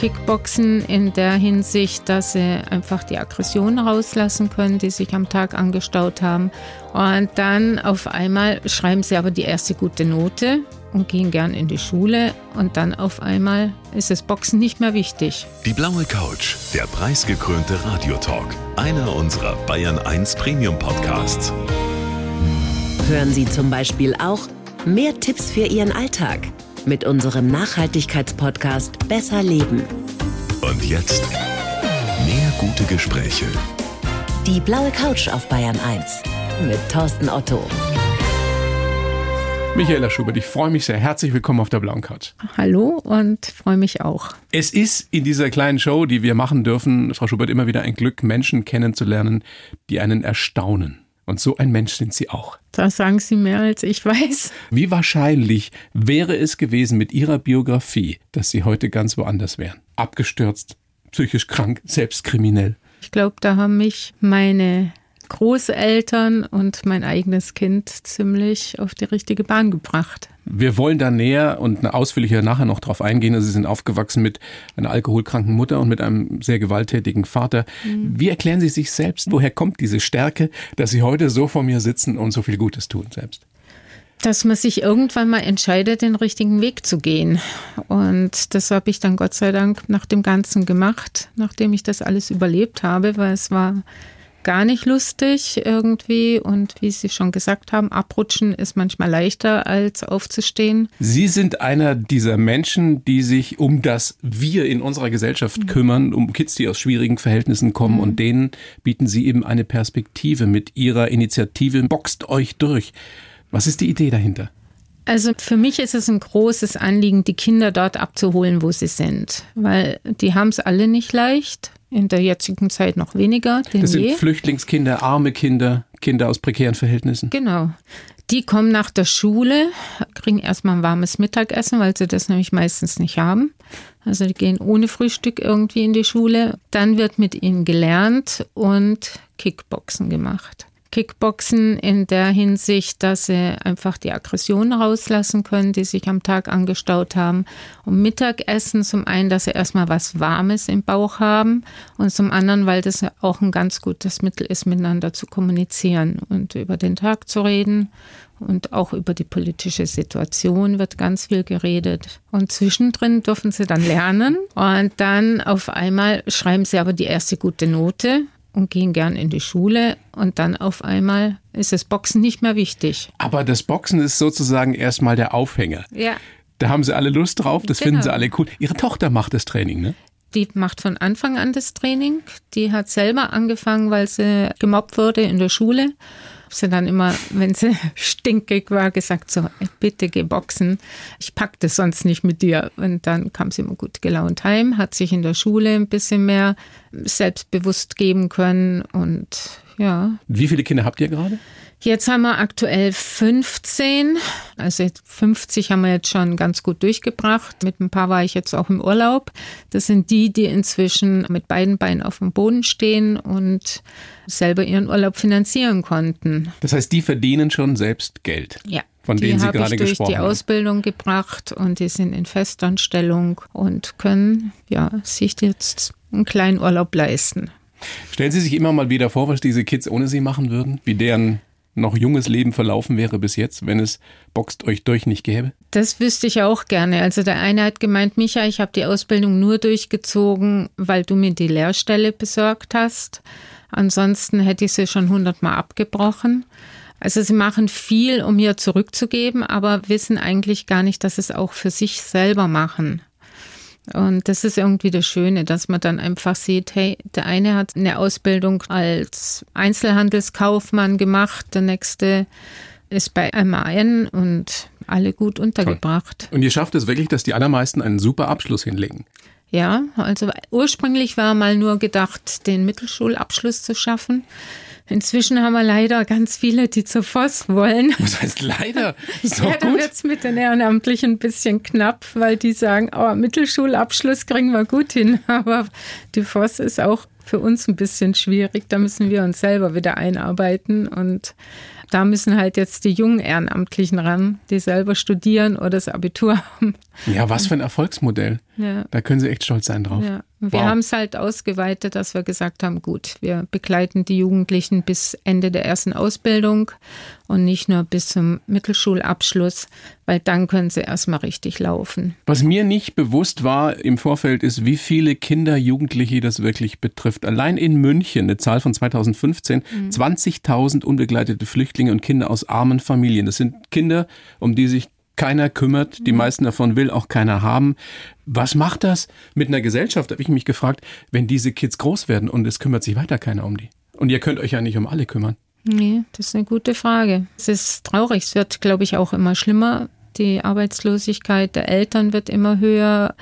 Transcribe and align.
Kickboxen 0.00 0.82
in 0.86 1.12
der 1.12 1.32
Hinsicht, 1.32 2.08
dass 2.08 2.32
sie 2.32 2.40
einfach 2.70 3.04
die 3.04 3.18
Aggressionen 3.18 3.78
rauslassen 3.78 4.48
können, 4.48 4.78
die 4.78 4.88
sich 4.88 5.14
am 5.14 5.28
Tag 5.28 5.52
angestaut 5.52 6.22
haben. 6.22 6.50
Und 6.94 7.28
dann 7.34 7.78
auf 7.78 8.06
einmal 8.06 8.62
schreiben 8.64 9.02
sie 9.02 9.18
aber 9.18 9.30
die 9.30 9.42
erste 9.42 9.74
gute 9.74 10.06
Note 10.06 10.60
und 10.94 11.08
gehen 11.08 11.30
gern 11.30 11.52
in 11.52 11.68
die 11.68 11.76
Schule 11.76 12.32
und 12.54 12.78
dann 12.78 12.94
auf 12.94 13.20
einmal 13.20 13.74
ist 13.94 14.10
das 14.10 14.22
Boxen 14.22 14.58
nicht 14.58 14.80
mehr 14.80 14.94
wichtig. 14.94 15.46
Die 15.66 15.74
blaue 15.74 16.06
Couch, 16.06 16.56
der 16.72 16.86
preisgekrönte 16.86 17.84
Radiotalk, 17.84 18.56
einer 18.76 19.14
unserer 19.14 19.54
Bayern 19.66 19.98
1 19.98 20.34
Premium 20.36 20.78
Podcasts. 20.78 21.52
Hören 23.06 23.34
Sie 23.34 23.44
zum 23.44 23.68
Beispiel 23.68 24.14
auch 24.14 24.40
mehr 24.86 25.20
Tipps 25.20 25.50
für 25.50 25.66
Ihren 25.66 25.92
Alltag 25.92 26.48
mit 26.86 27.04
unserem 27.04 27.48
Nachhaltigkeitspodcast 27.48 29.08
Besser 29.08 29.42
Leben. 29.42 29.82
Und 30.62 30.84
jetzt 30.84 31.22
mehr 32.24 32.52
gute 32.58 32.84
Gespräche. 32.84 33.46
Die 34.46 34.60
blaue 34.60 34.90
Couch 34.90 35.28
auf 35.28 35.48
Bayern 35.48 35.78
1 35.80 36.22
mit 36.66 36.78
Thorsten 36.90 37.28
Otto. 37.28 37.64
Michaela 39.76 40.10
Schubert, 40.10 40.36
ich 40.36 40.44
freue 40.44 40.70
mich 40.70 40.84
sehr. 40.84 40.98
Herzlich 40.98 41.32
willkommen 41.32 41.60
auf 41.60 41.70
der 41.70 41.80
blauen 41.80 42.00
Couch. 42.00 42.32
Hallo 42.56 43.00
und 43.04 43.46
freue 43.46 43.76
mich 43.76 44.00
auch. 44.00 44.34
Es 44.50 44.72
ist 44.72 45.08
in 45.10 45.22
dieser 45.24 45.48
kleinen 45.50 45.78
Show, 45.78 46.06
die 46.06 46.22
wir 46.22 46.34
machen 46.34 46.64
dürfen, 46.64 47.14
Frau 47.14 47.26
Schubert, 47.26 47.50
immer 47.50 47.66
wieder 47.66 47.82
ein 47.82 47.94
Glück, 47.94 48.22
Menschen 48.22 48.64
kennenzulernen, 48.64 49.44
die 49.88 50.00
einen 50.00 50.24
erstaunen. 50.24 50.98
Und 51.30 51.38
so 51.38 51.56
ein 51.58 51.70
Mensch 51.70 51.92
sind 51.92 52.12
Sie 52.12 52.28
auch. 52.28 52.58
Das 52.72 52.96
sagen 52.96 53.20
Sie 53.20 53.36
mehr, 53.36 53.60
als 53.60 53.84
ich 53.84 54.04
weiß. 54.04 54.52
Wie 54.72 54.90
wahrscheinlich 54.90 55.70
wäre 55.94 56.36
es 56.36 56.56
gewesen 56.56 56.98
mit 56.98 57.12
Ihrer 57.12 57.38
Biografie, 57.38 58.18
dass 58.32 58.50
Sie 58.50 58.64
heute 58.64 58.90
ganz 58.90 59.16
woanders 59.16 59.56
wären? 59.56 59.78
Abgestürzt, 59.94 60.76
psychisch 61.12 61.46
krank, 61.46 61.82
selbst 61.84 62.24
kriminell. 62.24 62.76
Ich 63.00 63.12
glaube, 63.12 63.36
da 63.40 63.54
haben 63.54 63.76
mich 63.76 64.12
meine 64.18 64.92
Großeltern 65.30 66.44
und 66.44 66.84
mein 66.84 67.04
eigenes 67.04 67.54
Kind 67.54 67.88
ziemlich 67.88 68.78
auf 68.78 68.94
die 68.94 69.04
richtige 69.04 69.44
Bahn 69.44 69.70
gebracht. 69.70 70.28
Wir 70.44 70.76
wollen 70.76 70.98
da 70.98 71.10
näher 71.10 71.60
und 71.60 71.86
ausführlicher 71.86 72.42
nachher 72.42 72.64
noch 72.64 72.80
drauf 72.80 73.00
eingehen. 73.00 73.34
Also 73.34 73.46
Sie 73.46 73.52
sind 73.52 73.64
aufgewachsen 73.66 74.22
mit 74.22 74.40
einer 74.76 74.90
alkoholkranken 74.90 75.54
Mutter 75.54 75.80
und 75.80 75.88
mit 75.88 76.00
einem 76.00 76.42
sehr 76.42 76.58
gewalttätigen 76.58 77.24
Vater. 77.24 77.64
Mhm. 77.84 78.18
Wie 78.18 78.28
erklären 78.28 78.60
Sie 78.60 78.68
sich 78.68 78.90
selbst, 78.90 79.30
woher 79.30 79.50
kommt 79.50 79.80
diese 79.80 80.00
Stärke, 80.00 80.50
dass 80.76 80.90
Sie 80.90 81.02
heute 81.02 81.30
so 81.30 81.46
vor 81.46 81.62
mir 81.62 81.80
sitzen 81.80 82.18
und 82.18 82.32
so 82.32 82.42
viel 82.42 82.58
Gutes 82.58 82.88
tun 82.88 83.06
selbst? 83.14 83.46
dass 84.22 84.44
man 84.44 84.54
sich 84.54 84.82
irgendwann 84.82 85.30
mal 85.30 85.38
entscheidet, 85.38 86.02
den 86.02 86.14
richtigen 86.14 86.60
Weg 86.60 86.84
zu 86.84 86.98
gehen. 86.98 87.40
Und 87.88 88.54
das 88.54 88.70
habe 88.70 88.90
ich 88.90 89.00
dann 89.00 89.16
Gott 89.16 89.32
sei 89.32 89.50
Dank 89.50 89.88
nach 89.88 90.04
dem 90.04 90.22
Ganzen 90.22 90.66
gemacht, 90.66 91.30
nachdem 91.36 91.72
ich 91.72 91.82
das 91.82 92.02
alles 92.02 92.30
überlebt 92.30 92.82
habe, 92.82 93.16
weil 93.16 93.32
es 93.32 93.50
war 93.50 93.82
gar 94.42 94.64
nicht 94.64 94.86
lustig 94.86 95.62
irgendwie. 95.64 96.40
Und 96.40 96.74
wie 96.80 96.90
Sie 96.90 97.08
schon 97.08 97.32
gesagt 97.32 97.72
haben, 97.72 97.92
abrutschen 97.92 98.52
ist 98.52 98.76
manchmal 98.76 99.10
leichter 99.10 99.66
als 99.66 100.02
aufzustehen. 100.02 100.88
Sie 100.98 101.28
sind 101.28 101.60
einer 101.60 101.94
dieser 101.94 102.36
Menschen, 102.36 103.04
die 103.04 103.22
sich 103.22 103.58
um 103.58 103.82
das 103.82 104.16
Wir 104.22 104.66
in 104.66 104.82
unserer 104.82 105.10
Gesellschaft 105.10 105.58
mhm. 105.58 105.66
kümmern, 105.66 106.14
um 106.14 106.32
Kids, 106.32 106.54
die 106.54 106.68
aus 106.68 106.78
schwierigen 106.78 107.18
Verhältnissen 107.18 107.72
kommen. 107.72 107.96
Mhm. 107.96 108.00
Und 108.00 108.18
denen 108.18 108.50
bieten 108.82 109.06
Sie 109.06 109.26
eben 109.26 109.44
eine 109.44 109.64
Perspektive 109.64 110.46
mit 110.46 110.72
Ihrer 110.74 111.08
Initiative. 111.08 111.82
Boxt 111.84 112.28
euch 112.28 112.56
durch. 112.56 112.92
Was 113.50 113.66
ist 113.66 113.80
die 113.80 113.90
Idee 113.90 114.10
dahinter? 114.10 114.50
Also 115.04 115.32
für 115.36 115.56
mich 115.56 115.78
ist 115.78 115.94
es 115.94 116.08
ein 116.08 116.20
großes 116.20 116.76
Anliegen, 116.76 117.24
die 117.24 117.34
Kinder 117.34 117.72
dort 117.72 117.96
abzuholen, 117.96 118.62
wo 118.62 118.70
sie 118.70 118.86
sind, 118.86 119.44
weil 119.54 120.00
die 120.04 120.34
haben 120.34 120.48
es 120.48 120.60
alle 120.60 120.88
nicht 120.88 121.12
leicht 121.12 121.72
in 121.90 122.08
der 122.08 122.20
jetzigen 122.20 122.70
Zeit 122.70 122.96
noch 122.96 123.14
weniger. 123.14 123.62
das 123.72 123.92
sind 123.92 124.02
je. 124.02 124.14
Flüchtlingskinder, 124.14 125.02
arme 125.02 125.32
Kinder, 125.32 125.84
Kinder 126.00 126.28
aus 126.28 126.38
prekären 126.38 126.74
Verhältnissen. 126.74 127.30
Genau. 127.30 127.70
Die 128.30 128.44
kommen 128.44 128.70
nach 128.70 128.90
der 128.90 129.04
Schule, 129.04 129.70
kriegen 130.14 130.38
erstmal 130.38 130.76
ein 130.76 130.82
warmes 130.84 131.18
Mittagessen, 131.18 131.80
weil 131.80 131.96
sie 131.96 132.06
das 132.06 132.28
nämlich 132.28 132.52
meistens 132.52 133.00
nicht 133.00 133.18
haben. 133.18 133.52
Also 134.04 134.24
die 134.24 134.34
gehen 134.34 134.58
ohne 134.58 134.86
Frühstück 134.86 135.40
irgendwie 135.40 135.84
in 135.84 135.92
die 135.92 136.04
Schule. 136.04 136.58
Dann 136.70 136.96
wird 136.96 137.18
mit 137.18 137.42
ihnen 137.42 137.64
gelernt 137.64 138.46
und 138.54 139.14
Kickboxen 139.36 140.10
gemacht. 140.10 140.66
Kickboxen 140.90 141.78
in 141.78 142.06
der 142.06 142.26
Hinsicht, 142.28 143.02
dass 143.02 143.26
sie 143.26 143.56
einfach 143.64 143.96
die 143.96 144.12
Aggressionen 144.12 144.72
rauslassen 144.72 145.44
können, 145.44 145.72
die 145.72 145.84
sich 145.84 146.08
am 146.08 146.22
Tag 146.22 146.48
angestaut 146.48 147.14
haben. 147.14 147.44
Und 147.84 148.02
Mittagessen 148.02 148.82
zum 148.82 149.06
einen, 149.06 149.28
dass 149.28 149.44
sie 149.44 149.52
erstmal 149.52 149.88
was 149.88 150.18
Warmes 150.18 150.68
im 150.68 150.82
Bauch 150.82 151.20
haben 151.20 151.64
und 151.96 152.10
zum 152.10 152.32
anderen, 152.32 152.66
weil 152.66 152.82
das 152.82 153.04
auch 153.20 153.40
ein 153.40 153.52
ganz 153.52 153.80
gutes 153.80 154.22
Mittel 154.22 154.46
ist, 154.46 154.66
miteinander 154.66 155.12
zu 155.12 155.26
kommunizieren 155.26 156.18
und 156.28 156.54
über 156.56 156.76
den 156.76 156.96
Tag 156.96 157.28
zu 157.28 157.42
reden. 157.42 157.90
Und 158.40 158.72
auch 158.72 158.94
über 158.94 159.12
die 159.12 159.24
politische 159.24 159.84
Situation 159.84 160.78
wird 160.78 160.96
ganz 160.96 161.26
viel 161.26 161.44
geredet. 161.44 162.20
Und 162.30 162.50
zwischendrin 162.50 163.22
dürfen 163.22 163.52
sie 163.52 163.66
dann 163.66 163.84
lernen. 163.86 164.38
Und 164.54 164.92
dann 164.96 165.42
auf 165.42 165.68
einmal 165.68 166.22
schreiben 166.26 166.64
sie 166.64 166.78
aber 166.78 166.94
die 166.94 167.04
erste 167.04 167.36
gute 167.36 167.66
Note 167.66 168.22
und 168.52 168.70
gehen 168.70 168.92
gern 168.92 169.16
in 169.16 169.30
die 169.30 169.40
Schule 169.40 169.96
und 170.12 170.38
dann 170.38 170.56
auf 170.56 170.82
einmal 170.84 171.38
ist 171.52 171.72
das 171.72 171.84
Boxen 171.84 172.20
nicht 172.20 172.42
mehr 172.42 172.56
wichtig. 172.56 173.10
Aber 173.18 173.44
das 173.44 173.62
Boxen 173.62 174.00
ist 174.00 174.18
sozusagen 174.18 174.74
erstmal 174.74 175.16
der 175.16 175.34
Aufhänger. 175.34 175.84
Ja. 175.92 176.16
Da 176.58 176.68
haben 176.68 176.84
sie 176.84 176.94
alle 176.94 177.10
Lust 177.10 177.42
drauf, 177.42 177.64
das 177.64 177.78
genau. 177.78 177.88
finden 177.88 178.02
sie 178.02 178.12
alle 178.12 178.30
cool. 178.38 178.46
Ihre 178.58 178.74
Tochter 178.74 179.10
macht 179.10 179.34
das 179.34 179.44
Training, 179.44 179.80
ne? 179.80 179.94
Die 180.34 180.46
macht 180.54 180.80
von 180.80 180.96
Anfang 180.96 181.38
an 181.38 181.52
das 181.52 181.74
Training. 181.74 182.20
Die 182.54 182.70
hat 182.70 182.88
selber 182.88 183.32
angefangen, 183.32 183.90
weil 183.90 184.06
sie 184.06 184.50
gemobbt 184.60 184.96
wurde 184.96 185.22
in 185.22 185.38
der 185.38 185.48
Schule 185.48 185.92
habe 186.50 186.56
sie 186.56 186.68
dann 186.68 186.88
immer, 186.88 187.14
wenn 187.30 187.54
sie 187.54 187.76
stinkig 187.94 188.70
war, 188.72 188.90
gesagt, 188.90 189.30
so, 189.30 189.46
bitte 189.78 190.08
geh 190.08 190.24
boxen, 190.24 190.78
ich 191.20 191.34
pack 191.36 191.60
das 191.60 191.76
sonst 191.76 192.04
nicht 192.04 192.24
mit 192.24 192.42
dir. 192.42 192.72
Und 192.76 193.06
dann 193.06 193.32
kam 193.32 193.52
sie 193.52 193.62
immer 193.62 193.76
gut 193.76 194.02
gelaunt 194.02 194.42
heim, 194.42 194.76
hat 194.76 194.94
sich 194.94 195.12
in 195.12 195.22
der 195.22 195.34
Schule 195.34 195.76
ein 195.76 195.86
bisschen 195.86 196.26
mehr 196.26 196.56
selbstbewusst 196.90 197.96
geben 197.96 198.28
können 198.28 198.82
und 198.92 199.60
ja. 199.78 200.18
Wie 200.26 200.48
viele 200.48 200.64
Kinder 200.64 200.84
habt 200.84 201.00
ihr 201.00 201.08
gerade? 201.08 201.38
Jetzt 201.82 202.08
haben 202.08 202.22
wir 202.22 202.38
aktuell 202.38 202.92
15. 202.92 204.18
Also 204.58 204.86
50 205.04 205.72
haben 205.72 205.80
wir 205.80 205.92
jetzt 205.92 206.08
schon 206.08 206.36
ganz 206.36 206.62
gut 206.62 206.82
durchgebracht. 206.82 207.62
Mit 207.62 207.80
ein 207.80 207.88
paar 207.88 208.10
war 208.10 208.22
ich 208.22 208.34
jetzt 208.34 208.54
auch 208.54 208.68
im 208.68 208.82
Urlaub. 208.82 209.32
Das 209.70 209.86
sind 209.86 210.10
die, 210.10 210.30
die 210.30 210.44
inzwischen 210.44 211.26
mit 211.30 211.48
beiden 211.48 211.78
Beinen 211.78 212.02
auf 212.02 212.18
dem 212.18 212.32
Boden 212.32 212.64
stehen 212.64 213.16
und 213.16 213.82
selber 214.26 214.62
ihren 214.62 214.88
Urlaub 214.88 215.16
finanzieren 215.16 215.80
konnten. 215.80 216.52
Das 216.60 216.74
heißt, 216.74 216.92
die 216.92 217.00
verdienen 217.00 217.50
schon 217.50 217.76
selbst 217.76 218.24
Geld. 218.24 218.60
Ja. 218.66 218.82
Von 219.02 219.16
die 219.16 219.28
denen 219.28 219.40
Sie 219.40 219.50
gerade 219.50 219.74
ich 219.74 219.78
durch 219.78 219.90
gesprochen 219.90 220.10
die 220.10 220.18
Ausbildung 220.18 220.82
gebracht 220.82 221.52
und 221.52 221.78
die 221.78 221.88
sind 221.88 222.12
in 222.12 222.26
Festanstellung 222.26 223.40
und 223.54 223.96
können 223.96 224.52
ja 224.68 224.90
sich 225.02 225.34
jetzt 225.40 225.94
einen 226.12 226.26
kleinen 226.26 226.58
Urlaub 226.58 226.94
leisten. 226.94 227.50
Stellen 228.12 228.30
Sie 228.30 228.40
sich 228.40 228.52
immer 228.52 228.72
mal 228.72 228.90
wieder 228.90 229.08
vor, 229.08 229.28
was 229.28 229.40
diese 229.40 229.64
Kids 229.64 229.88
ohne 229.88 230.06
Sie 230.06 230.20
machen 230.20 230.50
würden? 230.50 230.82
Wie 230.84 230.94
deren 230.94 231.40
noch 231.74 231.96
junges 231.96 232.28
Leben 232.28 232.52
verlaufen 232.52 232.96
wäre 232.96 233.18
bis 233.18 233.36
jetzt, 233.36 233.66
wenn 233.66 233.80
es 233.80 234.00
Boxt 234.34 234.64
euch 234.64 234.84
durch 234.84 235.06
nicht 235.06 235.24
gäbe? 235.24 235.52
Das 235.70 236.00
wüsste 236.00 236.26
ich 236.26 236.42
auch 236.42 236.64
gerne. 236.64 237.02
Also 237.02 237.22
der 237.22 237.38
eine 237.38 237.64
hat 237.64 237.80
gemeint, 237.80 238.16
Micha, 238.16 238.44
ich 238.44 238.60
habe 238.60 238.72
die 238.74 238.84
Ausbildung 238.84 239.38
nur 239.40 239.58
durchgezogen, 239.58 240.68
weil 240.76 241.04
du 241.04 241.16
mir 241.16 241.32
die 241.32 241.48
Lehrstelle 241.48 242.12
besorgt 242.12 242.74
hast. 242.74 243.22
Ansonsten 243.70 244.40
hätte 244.40 244.64
ich 244.64 244.72
sie 244.72 244.86
schon 244.86 245.08
hundertmal 245.08 245.54
abgebrochen. 245.54 246.44
Also 246.98 247.22
sie 247.22 247.32
machen 247.32 247.68
viel, 247.68 248.22
um 248.22 248.36
mir 248.36 248.56
zurückzugeben, 248.56 249.42
aber 249.42 249.82
wissen 249.86 250.18
eigentlich 250.18 250.66
gar 250.66 250.82
nicht, 250.82 251.02
dass 251.02 251.14
sie 251.14 251.22
es 251.22 251.30
auch 251.30 251.52
für 251.52 251.70
sich 251.70 252.02
selber 252.02 252.46
machen. 252.46 253.00
Und 253.94 254.28
das 254.28 254.44
ist 254.44 254.58
irgendwie 254.58 254.90
das 254.90 255.06
Schöne, 255.06 255.44
dass 255.44 255.68
man 255.68 255.80
dann 255.80 255.98
einfach 255.98 256.36
sieht, 256.36 256.74
hey, 256.74 256.98
der 257.14 257.26
eine 257.26 257.54
hat 257.54 257.76
eine 257.76 257.98
Ausbildung 257.98 258.62
als 258.68 259.44
Einzelhandelskaufmann 259.54 260.98
gemacht, 260.98 261.46
der 261.54 261.62
nächste 261.62 262.26
ist 262.90 263.14
bei 263.14 263.30
MAN 263.44 264.08
und 264.08 264.68
alle 264.86 265.12
gut 265.12 265.38
untergebracht. 265.38 266.28
Toll. 266.30 266.36
Und 266.36 266.42
ihr 266.42 266.50
schafft 266.50 266.74
es 266.74 266.86
wirklich, 266.86 267.08
dass 267.08 267.22
die 267.22 267.34
allermeisten 267.34 267.82
einen 267.82 267.98
super 267.98 268.28
Abschluss 268.28 268.64
hinlegen. 268.64 269.04
Ja, 269.50 269.82
also 269.96 270.30
ursprünglich 270.50 271.16
war 271.16 271.34
mal 271.34 271.56
nur 271.56 271.78
gedacht, 271.78 272.46
den 272.46 272.64
Mittelschulabschluss 272.64 273.62
zu 273.62 273.74
schaffen. 273.74 274.24
Inzwischen 274.90 275.40
haben 275.40 275.52
wir 275.52 275.62
leider 275.62 276.04
ganz 276.04 276.36
viele, 276.36 276.66
die 276.66 276.82
zur 276.82 277.04
Voss 277.04 277.48
wollen. 277.48 277.94
Was 278.00 278.20
heißt 278.20 278.42
leider? 278.42 278.96
So 279.22 279.44
ja, 279.44 279.56
dann 279.56 279.78
wird 279.78 279.92
es 279.92 280.02
mit 280.02 280.24
den 280.24 280.36
Ehrenamtlichen 280.36 281.12
ein 281.12 281.18
bisschen 281.18 281.62
knapp, 281.62 282.04
weil 282.14 282.36
die 282.36 282.52
sagen, 282.52 282.90
oh, 282.94 283.14
Mittelschulabschluss 283.14 284.26
kriegen 284.26 284.50
wir 284.50 284.64
gut 284.64 284.92
hin. 284.92 285.20
Aber 285.28 285.68
die 286.16 286.22
Voss 286.22 286.58
ist 286.58 286.80
auch 286.80 287.06
für 287.24 287.38
uns 287.38 287.68
ein 287.68 287.76
bisschen 287.76 288.14
schwierig. 288.14 288.64
Da 288.68 288.78
müssen 288.78 289.10
wir 289.10 289.22
uns 289.22 289.38
selber 289.38 289.76
wieder 289.76 289.96
einarbeiten. 289.96 290.88
Und 290.88 291.36
da 291.90 292.04
müssen 292.04 292.36
halt 292.36 292.56
jetzt 292.56 292.84
die 292.84 292.92
jungen 292.92 293.20
Ehrenamtlichen 293.20 294.00
ran, 294.00 294.40
die 294.50 294.58
selber 294.58 294.96
studieren 294.96 295.56
oder 295.56 295.70
das 295.70 295.88
Abitur 295.88 296.42
haben. 296.56 296.74
Ja, 297.06 297.28
was 297.28 297.46
für 297.46 297.54
ein 297.54 297.60
Erfolgsmodell. 297.60 298.40
Ja. 298.60 298.84
Da 298.90 299.00
können 299.00 299.20
Sie 299.20 299.28
echt 299.28 299.44
stolz 299.44 299.66
sein 299.66 299.84
drauf. 299.84 300.04
Ja. 300.04 300.22
Wir 300.42 300.52
wow. 300.52 300.60
haben 300.62 300.78
es 300.78 300.92
halt 300.94 301.16
ausgeweitet, 301.16 301.94
dass 301.94 302.14
wir 302.14 302.22
gesagt 302.22 302.62
haben, 302.62 302.80
gut, 302.80 303.16
wir 303.20 303.46
begleiten 303.50 304.06
die 304.06 304.16
Jugendlichen 304.16 304.82
bis 304.82 305.12
Ende 305.22 305.50
der 305.50 305.66
ersten 305.66 305.92
Ausbildung 305.92 306.70
und 307.26 307.44
nicht 307.44 307.68
nur 307.68 307.84
bis 307.84 308.08
zum 308.08 308.40
Mittelschulabschluss, 308.46 309.68
weil 310.06 310.18
dann 310.18 310.46
können 310.46 310.70
sie 310.70 310.80
erstmal 310.80 311.18
richtig 311.18 311.58
laufen. 311.58 312.16
Was 312.24 312.42
mir 312.42 312.64
nicht 312.64 312.94
bewusst 312.94 313.44
war 313.44 313.84
im 313.84 313.98
Vorfeld 313.98 314.42
ist, 314.42 314.64
wie 314.64 314.78
viele 314.78 315.14
Kinder, 315.14 315.58
Jugendliche 315.58 316.22
das 316.22 316.42
wirklich 316.42 316.80
betrifft. 316.80 317.26
Allein 317.26 317.58
in 317.58 317.76
München, 317.76 318.24
eine 318.24 318.38
Zahl 318.38 318.60
von 318.60 318.72
2015, 318.72 319.62
mhm. 319.70 319.90
20.000 319.90 320.84
unbegleitete 320.86 321.44
Flüchtlinge 321.44 321.92
und 321.92 322.00
Kinder 322.00 322.30
aus 322.30 322.48
armen 322.48 322.80
Familien. 322.80 323.26
Das 323.26 323.36
sind 323.36 323.70
Kinder, 323.70 324.06
um 324.38 324.54
die 324.54 324.68
sich 324.68 324.88
keiner 325.20 325.50
kümmert, 325.50 326.06
die 326.06 326.12
mhm. 326.12 326.18
meisten 326.18 326.44
davon 326.44 326.76
will 326.76 326.90
auch 326.90 327.08
keiner 327.08 327.42
haben. 327.42 327.76
Was 328.24 328.54
macht 328.54 328.84
das 328.84 329.06
mit 329.34 329.48
einer 329.48 329.60
Gesellschaft, 329.60 330.12
habe 330.12 330.22
ich 330.22 330.28
mich 330.28 330.46
gefragt, 330.46 330.80
wenn 331.10 331.26
diese 331.26 331.52
Kids 331.52 331.76
groß 331.76 332.08
werden 332.08 332.30
und 332.30 332.46
es 332.46 332.58
kümmert 332.58 332.82
sich 332.82 332.96
weiter 332.96 333.18
keiner 333.18 333.44
um 333.44 333.58
die? 333.58 333.68
Und 333.98 334.08
ihr 334.08 334.18
könnt 334.18 334.38
euch 334.40 334.52
ja 334.52 334.62
nicht 334.62 334.78
um 334.78 334.86
alle 334.86 335.04
kümmern. 335.04 335.36
Nee, 335.64 336.04
das 336.12 336.28
ist 336.28 336.36
eine 336.36 336.44
gute 336.44 336.72
Frage. 336.72 337.26
Es 337.36 337.48
ist 337.48 337.84
traurig, 337.84 338.24
es 338.24 338.34
wird, 338.34 338.62
glaube 338.62 338.82
ich, 338.82 338.96
auch 338.96 339.12
immer 339.12 339.34
schlimmer. 339.34 339.90
Die 340.16 340.42
Arbeitslosigkeit 340.42 341.54
der 341.54 341.68
Eltern 341.68 342.14
wird 342.14 342.30
immer 342.30 342.58
höher. 342.58 343.14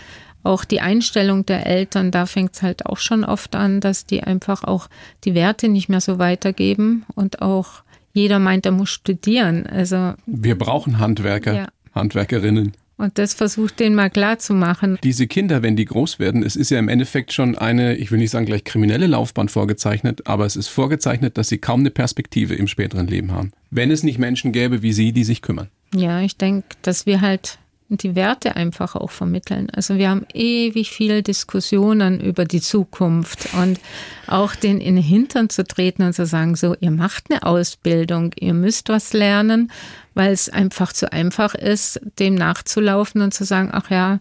Auch 0.45 0.65
die 0.65 0.81
Einstellung 0.81 1.47
der 1.47 1.67
Eltern, 1.67 2.13
da 2.13 2.27
fängt 2.27 2.55
es 2.55 2.63
halt 2.63 2.87
auch 2.87 2.99
schon 2.99 3.25
oft 3.25 3.57
an, 3.57 3.81
dass 3.81 4.07
die 4.07 4.23
einfach 4.23 4.63
auch 4.63 4.89
die 5.25 5.35
Werte 5.35 5.69
nicht 5.69 5.89
mehr 5.89 6.01
so 6.01 6.21
weitergeben 6.21 7.05
und 7.17 7.43
auch 7.43 7.83
jeder 8.13 8.39
meint, 8.39 8.67
er 8.67 8.73
muss 8.73 8.91
studieren. 8.91 9.67
Also 9.67 10.15
wir 10.27 10.59
brauchen 10.59 10.99
Handwerker. 10.99 11.55
Ja. 11.55 11.69
Handwerkerinnen. 11.99 12.73
Und 12.99 13.17
das 13.17 13.33
versucht 13.33 13.79
denen 13.79 13.95
mal 13.95 14.11
klar 14.11 14.41
zu 14.41 14.53
machen. 14.55 14.99
Diese 15.05 15.29
Kinder, 15.29 15.63
wenn 15.63 15.77
die 15.77 15.85
groß 15.85 16.19
werden, 16.19 16.43
es 16.43 16.57
ist 16.57 16.71
ja 16.71 16.81
im 16.81 16.89
Endeffekt 16.89 17.33
schon 17.33 17.57
eine, 17.57 17.95
ich 17.97 18.11
will 18.11 18.19
nicht 18.19 18.31
sagen 18.31 18.45
gleich 18.45 18.65
kriminelle 18.65 19.07
Laufbahn 19.07 19.49
vorgezeichnet, 19.49 20.27
aber 20.27 20.47
es 20.47 20.57
ist 20.57 20.67
vorgezeichnet, 20.67 21.39
dass 21.39 21.49
sie 21.49 21.59
kaum 21.59 21.81
eine 21.81 21.91
Perspektive 21.91 22.57
im 22.57 22.67
späteren 22.67 23.07
Leben 23.07 23.31
haben. 23.31 23.53
Wenn 23.71 23.93
es 23.93 24.03
nicht 24.03 24.19
Menschen 24.19 24.51
gäbe 24.51 24.83
wie 24.83 24.93
Sie, 24.93 25.13
die 25.13 25.23
sich 25.23 25.43
kümmern. 25.43 25.69
Ja, 25.95 26.21
ich 26.21 26.37
denke, 26.37 26.67
dass 26.83 27.07
wir 27.07 27.21
halt 27.21 27.59
die 27.89 28.15
Werte 28.15 28.57
einfach 28.57 28.97
auch 28.97 29.11
vermitteln. 29.11 29.71
Also 29.71 29.97
wir 29.97 30.11
haben 30.11 30.27
ewig 30.35 30.91
viele 30.91 31.23
Diskussionen 31.23 32.21
über 32.21 32.45
die 32.45 32.61
Zukunft 32.61 33.55
und 33.55 33.81
auch 34.27 34.55
den 34.55 34.81
in 34.81 34.97
den 34.97 35.05
Hintern 35.05 35.49
zu 35.49 35.65
treten 35.65 36.03
und 36.03 36.13
zu 36.13 36.27
sagen, 36.27 36.55
so, 36.55 36.77
ihr 36.81 36.91
macht 36.91 37.31
eine 37.31 37.45
Ausbildung, 37.45 38.33
ihr 38.39 38.53
müsst 38.53 38.91
was 38.91 39.15
lernen, 39.15 39.73
weil 40.19 40.33
es 40.33 40.49
einfach 40.49 40.93
zu 40.93 41.13
einfach 41.13 41.55
ist, 41.55 42.01
dem 42.19 42.35
nachzulaufen 42.35 43.23
und 43.23 43.33
zu 43.33 43.45
sagen, 43.45 43.71
ach 43.73 43.89
ja, 43.89 44.19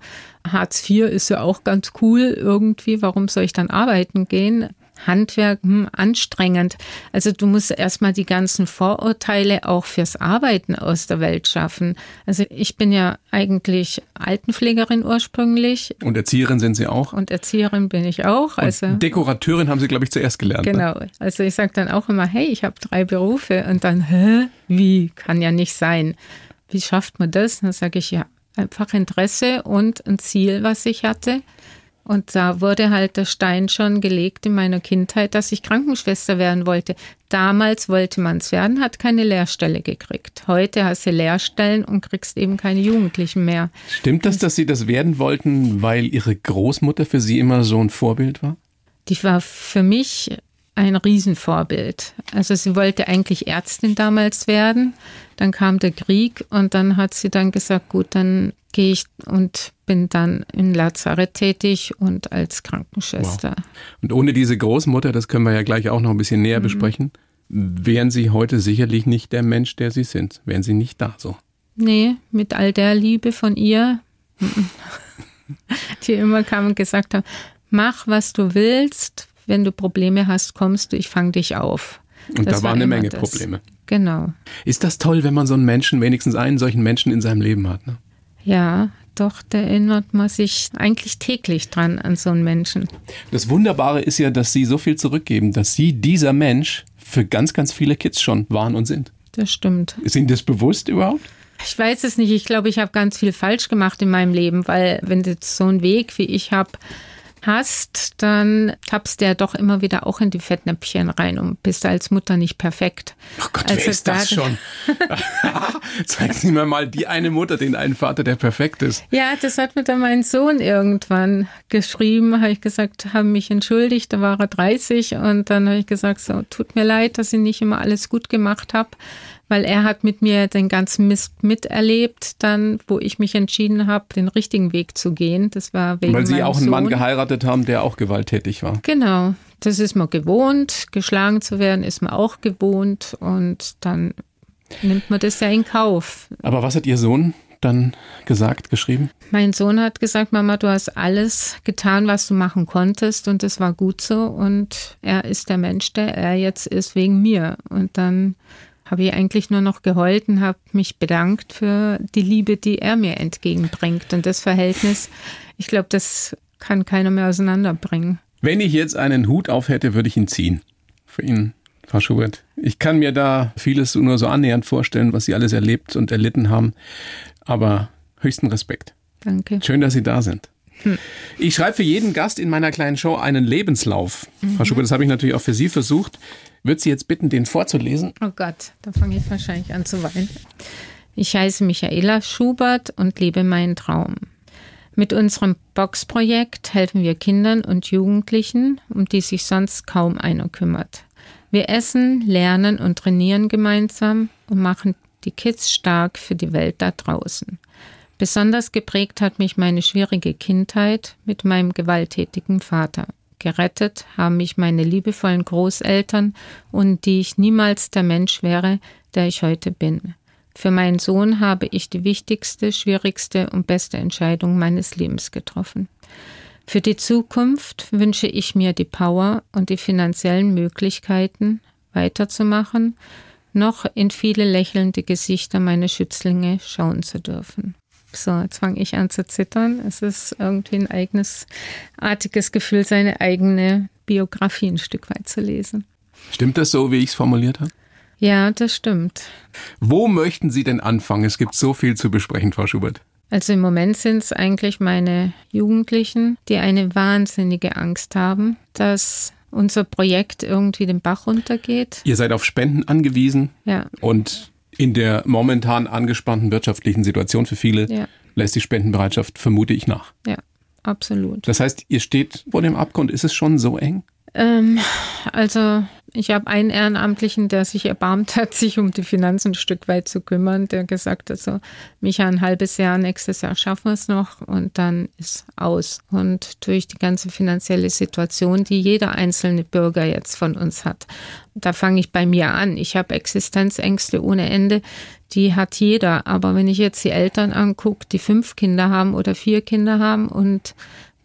Hartz 0.47 0.87
IV 0.87 1.05
ist 1.05 1.29
ja 1.29 1.41
auch 1.41 1.63
ganz 1.63 1.91
cool 2.01 2.35
irgendwie, 2.37 3.01
warum 3.01 3.27
soll 3.27 3.43
ich 3.43 3.51
dann 3.51 3.71
arbeiten 3.71 4.27
gehen? 4.27 4.69
Handwerk 5.05 5.59
hm, 5.63 5.87
anstrengend. 5.91 6.77
Also 7.11 7.31
du 7.31 7.45
musst 7.45 7.71
erstmal 7.71 8.13
die 8.13 8.25
ganzen 8.25 8.65
Vorurteile 8.65 9.65
auch 9.65 9.85
fürs 9.85 10.15
Arbeiten 10.15 10.75
aus 10.75 11.07
der 11.07 11.19
Welt 11.19 11.47
schaffen. 11.47 11.95
Also 12.25 12.45
ich 12.49 12.77
bin 12.77 12.91
ja 12.91 13.17
eigentlich 13.31 14.01
Altenpflegerin 14.13 15.05
ursprünglich. 15.05 15.95
Und 16.03 16.17
Erzieherin 16.17 16.59
sind 16.59 16.75
Sie 16.75 16.87
auch? 16.87 17.13
Und 17.13 17.31
Erzieherin 17.31 17.89
bin 17.89 18.05
ich 18.05 18.25
auch. 18.25 18.57
Also 18.57 18.87
Und 18.87 19.03
Dekorateurin 19.03 19.69
haben 19.69 19.79
Sie, 19.79 19.87
glaube 19.87 20.05
ich, 20.05 20.11
zuerst 20.11 20.39
gelernt. 20.39 20.65
Ne? 20.65 20.71
Genau. 20.71 20.93
Ne? 20.93 21.09
Also 21.19 21.43
ich 21.43 21.53
sage 21.53 21.71
dann 21.73 21.89
auch 21.89 22.09
immer, 22.09 22.25
hey, 22.25 22.45
ich 22.45 22.63
habe 22.63 22.75
drei 22.79 23.05
Berufe. 23.05 23.65
Und 23.69 23.83
dann, 23.83 24.01
hä, 24.01 24.47
wie? 24.67 25.11
Kann 25.15 25.41
ja 25.41 25.51
nicht 25.51 25.73
sein. 25.73 26.15
Wie 26.69 26.81
schafft 26.81 27.19
man 27.19 27.31
das? 27.31 27.61
Dann 27.61 27.71
sage 27.71 27.99
ich, 27.99 28.11
ja, 28.11 28.25
einfach 28.55 28.93
Interesse 28.93 29.63
und 29.63 30.05
ein 30.07 30.19
Ziel, 30.19 30.63
was 30.63 30.85
ich 30.85 31.03
hatte. 31.03 31.41
Und 32.07 32.33
da 32.35 32.61
wurde 32.61 32.89
halt 32.89 33.17
der 33.17 33.25
Stein 33.25 33.67
schon 33.67 33.99
gelegt 33.99 34.45
in 34.45 34.55
meiner 34.55 34.79
Kindheit, 34.79 35.35
dass 35.35 35.51
ich 35.51 35.61
Krankenschwester 35.61 36.37
werden 36.37 36.65
wollte. 36.65 36.95
Damals 37.27 37.89
wollte 37.89 38.21
man 38.21 38.37
es 38.37 38.53
werden, 38.53 38.79
hat 38.79 38.97
keine 38.97 39.25
Lehrstelle 39.25 39.81
gekriegt. 39.81 40.43
Heute 40.47 40.85
hast 40.85 41.05
du 41.05 41.11
Lehrstellen 41.11 41.83
und 41.83 41.99
kriegst 41.99 42.37
eben 42.37 42.55
keine 42.55 42.79
Jugendlichen 42.79 43.43
mehr. 43.43 43.69
Stimmt 43.89 44.25
das, 44.25 44.37
dass 44.37 44.55
Sie 44.55 44.65
das 44.65 44.87
werden 44.87 45.19
wollten, 45.19 45.81
weil 45.81 46.05
Ihre 46.05 46.33
Großmutter 46.33 47.05
für 47.05 47.19
Sie 47.19 47.39
immer 47.39 47.65
so 47.65 47.81
ein 47.81 47.89
Vorbild 47.89 48.41
war? 48.41 48.55
Die 49.09 49.21
war 49.23 49.41
für 49.41 49.83
mich 49.83 50.29
ein 50.75 50.95
Riesenvorbild. 50.95 52.13
Also 52.33 52.55
sie 52.55 52.75
wollte 52.75 53.07
eigentlich 53.07 53.47
Ärztin 53.47 53.95
damals 53.95 54.47
werden. 54.47 54.93
Dann 55.35 55.51
kam 55.51 55.79
der 55.79 55.91
Krieg 55.91 56.45
und 56.51 56.73
dann 56.73 56.97
hat 56.97 57.15
sie 57.15 57.29
dann 57.29 57.51
gesagt, 57.51 57.89
gut, 57.89 58.07
dann 58.11 58.53
gehe 58.71 58.91
ich 58.91 59.05
und 59.25 59.73
bin 59.85 60.09
dann 60.09 60.45
in 60.53 60.73
Lazarett 60.73 61.33
tätig 61.33 61.93
und 61.99 62.31
als 62.31 62.63
Krankenschwester. 62.63 63.55
Wow. 63.57 63.65
Und 64.01 64.13
ohne 64.13 64.33
diese 64.33 64.57
Großmutter, 64.57 65.11
das 65.11 65.27
können 65.27 65.45
wir 65.45 65.53
ja 65.53 65.63
gleich 65.63 65.89
auch 65.89 66.01
noch 66.01 66.11
ein 66.11 66.17
bisschen 66.17 66.41
näher 66.41 66.59
mhm. 66.59 66.63
besprechen, 66.63 67.11
wären 67.49 68.11
Sie 68.11 68.29
heute 68.29 68.59
sicherlich 68.59 69.05
nicht 69.05 69.31
der 69.31 69.43
Mensch, 69.43 69.75
der 69.75 69.91
Sie 69.91 70.03
sind. 70.03 70.41
Wären 70.45 70.63
Sie 70.63 70.73
nicht 70.73 71.01
da 71.01 71.15
so. 71.17 71.37
Nee, 71.75 72.15
mit 72.31 72.53
all 72.53 72.73
der 72.73 72.95
Liebe 72.95 73.31
von 73.31 73.55
ihr, 73.55 73.99
die 76.07 76.13
immer 76.13 76.43
kam 76.43 76.67
und 76.67 76.75
gesagt 76.75 77.13
haben, 77.13 77.23
mach, 77.69 78.07
was 78.07 78.33
du 78.33 78.53
willst. 78.53 79.27
Wenn 79.45 79.63
du 79.63 79.71
Probleme 79.71 80.27
hast, 80.27 80.55
kommst 80.55 80.91
du, 80.91 80.97
ich 80.97 81.07
fange 81.07 81.31
dich 81.31 81.55
auf. 81.55 82.01
Und 82.37 82.45
das 82.45 82.57
da 82.57 82.63
war 82.63 82.73
eine 82.73 82.87
Menge 82.87 83.09
das. 83.09 83.21
Probleme. 83.21 83.61
Genau. 83.85 84.33
Ist 84.65 84.83
das 84.83 84.97
toll, 84.97 85.23
wenn 85.23 85.33
man 85.33 85.47
so 85.47 85.53
einen 85.53 85.63
Menschen, 85.63 86.01
wenigstens 86.01 86.35
einen 86.35 86.57
solchen 86.57 86.83
Menschen 86.83 87.13
in 87.13 87.21
seinem 87.21 87.39
Leben 87.41 87.69
hat? 87.69 87.87
Ne? 87.87 87.97
Ja, 88.47 88.91
doch, 89.15 89.41
da 89.49 89.57
erinnert 89.57 90.13
man 90.13 90.29
sich 90.29 90.69
eigentlich 90.77 91.19
täglich 91.19 91.69
dran 91.69 91.99
an 91.99 92.15
so 92.15 92.29
einen 92.29 92.45
Menschen. 92.45 92.87
Das 93.29 93.49
Wunderbare 93.49 94.01
ist 94.01 94.19
ja, 94.19 94.29
dass 94.29 94.53
Sie 94.53 94.63
so 94.63 94.77
viel 94.77 94.95
zurückgeben, 94.95 95.51
dass 95.51 95.73
Sie 95.73 95.91
dieser 95.91 96.31
Mensch 96.31 96.85
für 96.95 97.25
ganz, 97.25 97.53
ganz 97.53 97.73
viele 97.73 97.97
Kids 97.97 98.21
schon 98.21 98.45
waren 98.47 98.75
und 98.75 98.85
sind. 98.85 99.11
Das 99.33 99.51
stimmt. 99.51 99.97
Ist 100.01 100.15
Ihnen 100.15 100.27
das 100.27 100.43
bewusst 100.43 100.87
überhaupt? 100.87 101.25
Ich 101.65 101.77
weiß 101.77 102.05
es 102.05 102.17
nicht. 102.17 102.31
Ich 102.31 102.45
glaube, 102.45 102.69
ich 102.69 102.79
habe 102.79 102.93
ganz 102.93 103.17
viel 103.17 103.33
falsch 103.33 103.67
gemacht 103.67 104.01
in 104.01 104.09
meinem 104.09 104.33
Leben, 104.33 104.65
weil 104.65 105.01
wenn 105.03 105.23
du 105.23 105.35
so 105.43 105.65
einen 105.65 105.81
Weg 105.81 106.17
wie 106.17 106.27
ich 106.27 106.53
habe, 106.53 106.71
hast, 107.43 108.13
dann 108.17 108.75
tappst 108.87 109.21
du 109.21 109.25
ja 109.25 109.33
doch 109.33 109.55
immer 109.55 109.81
wieder 109.81 110.05
auch 110.07 110.21
in 110.21 110.29
die 110.29 110.39
Fettnäpfchen 110.39 111.09
rein 111.09 111.39
und 111.39 111.61
bist 111.63 111.85
als 111.85 112.11
Mutter 112.11 112.37
nicht 112.37 112.57
perfekt. 112.57 113.15
Ach 113.39 113.51
Gott, 113.53 113.69
also 113.69 113.77
wer 113.77 113.87
ist 113.87 114.07
das 114.07 114.29
schon? 114.29 114.57
Sie 116.31 116.51
mir 116.51 116.65
mal 116.65 116.87
die 116.87 117.07
eine 117.07 117.29
Mutter, 117.29 117.57
den 117.57 117.75
einen 117.75 117.95
Vater, 117.95 118.23
der 118.23 118.35
perfekt 118.35 118.81
ist. 118.81 119.03
Ja, 119.11 119.33
das 119.41 119.57
hat 119.57 119.75
mir 119.75 119.83
dann 119.83 119.99
mein 119.99 120.23
Sohn 120.23 120.59
irgendwann 120.59 121.47
geschrieben, 121.69 122.41
habe 122.41 122.51
ich 122.51 122.61
gesagt, 122.61 123.13
habe 123.13 123.25
mich 123.25 123.51
entschuldigt, 123.51 124.13
da 124.13 124.21
war 124.21 124.39
er 124.39 124.47
30 124.47 125.15
und 125.15 125.49
dann 125.49 125.67
habe 125.67 125.79
ich 125.79 125.87
gesagt, 125.87 126.21
so, 126.21 126.43
tut 126.49 126.75
mir 126.75 126.83
leid, 126.83 127.17
dass 127.17 127.33
ich 127.33 127.39
nicht 127.39 127.61
immer 127.61 127.79
alles 127.79 128.09
gut 128.09 128.29
gemacht 128.29 128.73
habe 128.73 128.89
weil 129.47 129.63
er 129.63 129.83
hat 129.83 130.03
mit 130.03 130.21
mir 130.21 130.47
den 130.47 130.69
ganzen 130.69 131.07
Mist 131.07 131.43
miterlebt, 131.43 132.43
dann, 132.43 132.79
wo 132.87 132.99
ich 132.99 133.19
mich 133.19 133.35
entschieden 133.35 133.87
habe, 133.87 134.05
den 134.15 134.27
richtigen 134.27 134.73
Weg 134.73 134.97
zu 134.97 135.13
gehen. 135.13 135.49
Das 135.51 135.73
war 135.73 136.01
wegen 136.01 136.13
Weil 136.13 136.25
Sie 136.25 136.43
auch 136.43 136.55
einen 136.55 136.65
Sohn. 136.65 136.71
Mann 136.71 136.87
geheiratet 136.87 137.45
haben, 137.45 137.65
der 137.65 137.83
auch 137.83 137.97
gewalttätig 137.97 138.63
war. 138.63 138.79
Genau, 138.83 139.35
das 139.59 139.79
ist 139.79 139.95
man 139.95 140.09
gewohnt. 140.09 140.87
Geschlagen 140.91 141.41
zu 141.41 141.59
werden 141.59 141.83
ist 141.83 142.01
man 142.01 142.11
auch 142.11 142.41
gewohnt 142.41 143.15
und 143.19 143.75
dann 143.81 144.13
nimmt 144.81 145.09
man 145.09 145.19
das 145.19 145.39
ja 145.39 145.49
in 145.49 145.63
Kauf. 145.65 146.27
Aber 146.43 146.61
was 146.61 146.75
hat 146.75 146.85
Ihr 146.85 146.97
Sohn 146.97 147.33
dann 147.61 147.95
gesagt, 148.25 148.69
geschrieben? 148.69 149.09
Mein 149.31 149.53
Sohn 149.53 149.79
hat 149.79 149.99
gesagt, 149.99 150.31
Mama, 150.31 150.57
du 150.57 150.67
hast 150.67 150.95
alles 150.95 151.57
getan, 151.63 152.05
was 152.05 152.27
du 152.27 152.33
machen 152.33 152.65
konntest 152.65 153.27
und 153.27 153.43
es 153.43 153.59
war 153.59 153.73
gut 153.73 154.01
so 154.01 154.25
und 154.25 154.97
er 155.01 155.25
ist 155.25 155.49
der 155.49 155.57
Mensch, 155.57 155.93
der 155.93 156.15
er 156.15 156.35
jetzt 156.35 156.67
ist 156.67 156.95
wegen 156.95 157.21
mir. 157.21 157.57
Und 157.69 157.97
dann 157.97 158.35
habe 158.89 159.03
ich 159.03 159.13
eigentlich 159.13 159.49
nur 159.49 159.61
noch 159.61 159.81
geheult 159.81 160.27
und 160.27 160.41
habe 160.41 160.59
mich 160.71 160.97
bedankt 160.97 161.53
für 161.53 161.99
die 162.15 162.21
Liebe, 162.21 162.57
die 162.57 162.79
er 162.79 162.95
mir 162.95 163.17
entgegenbringt. 163.17 164.13
Und 164.13 164.25
das 164.25 164.39
Verhältnis, 164.39 165.09
ich 165.57 165.67
glaube, 165.67 165.87
das 165.89 166.35
kann 166.59 166.85
keiner 166.85 167.11
mehr 167.11 167.27
auseinanderbringen. 167.27 168.19
Wenn 168.41 168.61
ich 168.61 168.73
jetzt 168.73 168.95
einen 168.95 169.27
Hut 169.27 169.49
auf 169.49 169.69
hätte, 169.69 169.93
würde 169.93 170.07
ich 170.07 170.17
ihn 170.17 170.27
ziehen. 170.27 170.61
Für 171.05 171.23
ihn, 171.23 171.53
Frau 171.87 171.99
Schubert. 171.99 172.43
Ich 172.55 172.79
kann 172.79 172.99
mir 172.99 173.11
da 173.11 173.53
vieles 173.57 173.95
nur 173.95 174.17
so 174.17 174.27
annähernd 174.27 174.65
vorstellen, 174.65 175.13
was 175.13 175.25
Sie 175.25 175.33
alles 175.33 175.53
erlebt 175.53 175.95
und 175.95 176.11
erlitten 176.11 176.49
haben. 176.49 176.73
Aber 177.41 177.89
höchsten 178.19 178.47
Respekt. 178.47 178.93
Danke. 179.21 179.59
Schön, 179.63 179.81
dass 179.81 179.93
Sie 179.93 180.03
da 180.03 180.21
sind. 180.21 180.49
Hm. 180.83 180.97
Ich 181.39 181.55
schreibe 181.55 181.77
für 181.77 181.83
jeden 181.83 182.13
Gast 182.13 182.37
in 182.37 182.49
meiner 182.49 182.71
kleinen 182.71 182.97
Show 182.97 183.15
einen 183.15 183.43
Lebenslauf. 183.43 184.27
Mhm. 184.41 184.57
Frau 184.57 184.65
Schubert, 184.65 184.83
das 184.83 184.91
habe 184.91 185.03
ich 185.03 185.09
natürlich 185.09 185.33
auch 185.33 185.41
für 185.41 185.55
Sie 185.55 185.69
versucht 185.69 186.19
würde 186.63 186.81
Sie 186.81 186.89
jetzt 186.89 187.07
bitten, 187.07 187.29
den 187.29 187.45
vorzulesen. 187.45 188.13
Oh 188.21 188.31
Gott, 188.35 188.73
da 188.81 188.91
fange 188.91 189.17
ich 189.17 189.29
wahrscheinlich 189.29 189.73
an 189.73 189.85
zu 189.85 190.01
weinen. 190.03 190.29
Ich 191.15 191.35
heiße 191.35 191.63
Michaela 191.63 192.21
Schubert 192.21 192.93
und 192.95 193.19
lebe 193.19 193.43
meinen 193.43 193.75
Traum. 193.75 194.15
Mit 194.95 195.13
unserem 195.13 195.55
Boxprojekt 195.75 196.73
helfen 196.73 197.03
wir 197.03 197.15
Kindern 197.15 197.63
und 197.63 197.91
Jugendlichen, 197.91 198.81
um 198.89 199.05
die 199.05 199.21
sich 199.21 199.45
sonst 199.45 199.85
kaum 199.85 200.17
einer 200.17 200.49
kümmert. 200.49 201.03
Wir 201.51 201.69
essen, 201.69 202.21
lernen 202.21 202.79
und 202.79 202.97
trainieren 202.97 203.47
gemeinsam 203.47 204.29
und 204.49 204.59
machen 204.59 204.95
die 205.23 205.31
Kids 205.31 205.71
stark 205.71 206.17
für 206.17 206.35
die 206.35 206.51
Welt 206.51 206.75
da 206.79 206.91
draußen. 206.91 207.59
Besonders 208.17 208.71
geprägt 208.71 209.21
hat 209.21 209.37
mich 209.37 209.57
meine 209.57 209.81
schwierige 209.81 210.33
Kindheit 210.33 211.15
mit 211.25 211.43
meinem 211.43 211.73
gewalttätigen 211.73 212.59
Vater. 212.59 213.07
Gerettet 213.39 214.05
haben 214.15 214.37
mich 214.37 214.57
meine 214.57 214.83
liebevollen 214.83 215.45
Großeltern 215.45 216.33
und 216.71 217.05
die 217.05 217.19
ich 217.19 217.37
niemals 217.37 217.89
der 217.89 218.03
Mensch 218.03 218.43
wäre, 218.43 218.79
der 219.13 219.27
ich 219.27 219.43
heute 219.43 219.71
bin. 219.71 220.15
Für 220.55 220.71
meinen 220.71 220.97
Sohn 220.97 221.39
habe 221.39 221.67
ich 221.69 221.89
die 221.89 222.03
wichtigste, 222.03 222.71
schwierigste 222.71 223.49
und 223.51 223.67
beste 223.67 223.97
Entscheidung 223.97 224.57
meines 224.57 224.95
Lebens 224.95 225.29
getroffen. 225.29 225.87
Für 226.65 226.81
die 226.81 226.95
Zukunft 226.95 227.87
wünsche 227.91 228.27
ich 228.27 228.55
mir 228.55 228.73
die 228.73 228.83
Power 228.83 229.43
und 229.53 229.69
die 229.69 229.77
finanziellen 229.77 230.53
Möglichkeiten, 230.53 231.61
weiterzumachen, 231.93 232.97
noch 233.53 233.85
in 233.93 234.11
viele 234.11 234.43
lächelnde 234.43 235.03
Gesichter 235.03 235.59
meiner 235.59 235.87
Schützlinge 235.87 236.59
schauen 236.59 237.03
zu 237.03 237.19
dürfen. 237.19 237.75
So, 238.13 238.39
jetzt 238.39 238.59
fange 238.59 238.79
ich 238.79 238.95
an 238.95 239.09
zu 239.09 239.25
zittern. 239.25 239.81
Es 239.85 240.01
ist 240.01 240.35
irgendwie 240.39 240.77
ein 240.77 240.87
eigenes, 240.89 241.45
artiges 241.97 242.51
Gefühl, 242.51 242.83
seine 242.83 243.21
eigene 243.21 243.89
Biografie 244.05 244.67
ein 244.67 244.77
Stück 244.77 245.09
weit 245.09 245.27
zu 245.27 245.41
lesen. 245.41 245.85
Stimmt 246.31 246.57
das 246.57 246.71
so, 246.71 246.91
wie 246.91 246.97
ich 246.97 247.09
es 247.09 247.15
formuliert 247.15 247.59
habe? 247.59 247.71
Ja, 248.19 248.51
das 248.51 248.75
stimmt. 248.75 249.23
Wo 249.79 250.07
möchten 250.07 250.49
Sie 250.49 250.63
denn 250.63 250.79
anfangen? 250.79 251.25
Es 251.25 251.37
gibt 251.37 251.53
so 251.53 251.73
viel 251.73 251.95
zu 251.95 252.09
besprechen, 252.09 252.51
Frau 252.51 252.65
Schubert. 252.65 253.01
Also 253.29 253.53
im 253.53 253.59
Moment 253.59 253.97
sind 253.97 254.23
es 254.23 254.31
eigentlich 254.31 254.79
meine 254.79 255.33
Jugendlichen, 255.51 256.37
die 256.47 256.57
eine 256.57 256.95
wahnsinnige 256.95 257.75
Angst 257.75 258.15
haben, 258.15 258.57
dass 258.73 259.33
unser 259.51 259.83
Projekt 259.83 260.43
irgendwie 260.43 260.85
den 260.85 261.01
Bach 261.01 261.27
runtergeht. 261.27 262.01
Ihr 262.05 262.15
seid 262.15 262.31
auf 262.31 262.45
Spenden 262.45 262.87
angewiesen. 262.87 263.49
Ja. 263.65 263.87
Und 263.99 264.51
in 264.77 264.93
der 264.93 265.23
momentan 265.25 265.87
angespannten 265.87 266.51
wirtschaftlichen 266.51 267.03
Situation 267.03 267.45
für 267.45 267.55
viele 267.55 267.89
Ja. 267.91 268.07
lässt 268.35 268.55
die 268.55 268.61
Spendenbereitschaft, 268.61 269.37
vermute 269.39 269.73
ich, 269.73 269.87
nach. 269.87 270.13
Ja, 270.25 270.37
absolut. 270.83 271.47
Das 271.47 271.59
heißt, 271.59 271.85
ihr 271.87 271.99
steht 271.99 272.45
vor 272.49 272.61
dem 272.61 272.75
Abgrund. 272.75 273.11
Ist 273.11 273.23
es 273.23 273.33
schon 273.33 273.57
so 273.57 273.77
eng? 273.77 274.03
Ähm, 274.37 274.79
also 275.33 275.83
ich 276.13 276.31
habe 276.31 276.47
einen 276.47 276.69
Ehrenamtlichen, 276.69 277.47
der 277.47 277.65
sich 277.65 277.85
erbarmt 277.85 278.35
hat, 278.35 278.53
sich 278.55 278.79
um 278.79 278.91
die 278.91 279.03
Finanzen 279.03 279.49
ein 279.51 279.55
Stück 279.55 279.87
weit 279.87 280.07
zu 280.07 280.21
kümmern, 280.21 280.67
der 280.67 280.83
gesagt 280.83 281.31
hat, 281.31 281.39
so, 281.39 281.59
Micha, 282.01 282.25
ein 282.25 282.41
halbes 282.41 282.77
Jahr, 282.77 282.97
nächstes 282.97 283.41
Jahr 283.41 283.55
schaffen 283.55 283.85
wir 283.85 283.93
es 283.93 284.07
noch 284.07 284.41
und 284.41 284.77
dann 284.77 285.09
ist 285.17 285.45
aus. 285.55 285.99
Und 286.11 286.65
durch 286.65 286.87
die 286.87 286.97
ganze 286.97 287.29
finanzielle 287.29 287.89
Situation, 287.89 288.63
die 288.63 288.79
jeder 288.79 289.15
einzelne 289.15 289.63
Bürger 289.63 290.05
jetzt 290.05 290.35
von 290.35 290.55
uns 290.55 290.85
hat, 290.85 291.07
da 291.55 291.73
fange 291.73 291.99
ich 291.99 292.11
bei 292.11 292.27
mir 292.27 292.53
an. 292.53 292.77
Ich 292.77 292.95
habe 292.95 293.15
Existenzängste 293.15 294.23
ohne 294.23 294.49
Ende, 294.49 294.83
die 295.33 295.55
hat 295.55 295.75
jeder. 295.75 296.27
Aber 296.27 296.55
wenn 296.55 296.67
ich 296.67 296.77
jetzt 296.77 297.03
die 297.03 297.09
Eltern 297.09 297.51
angucke, 297.51 298.05
die 298.11 298.19
fünf 298.19 298.55
Kinder 298.55 298.89
haben 298.89 299.15
oder 299.15 299.33
vier 299.33 299.61
Kinder 299.61 299.99
haben 299.99 300.29
und 300.29 300.75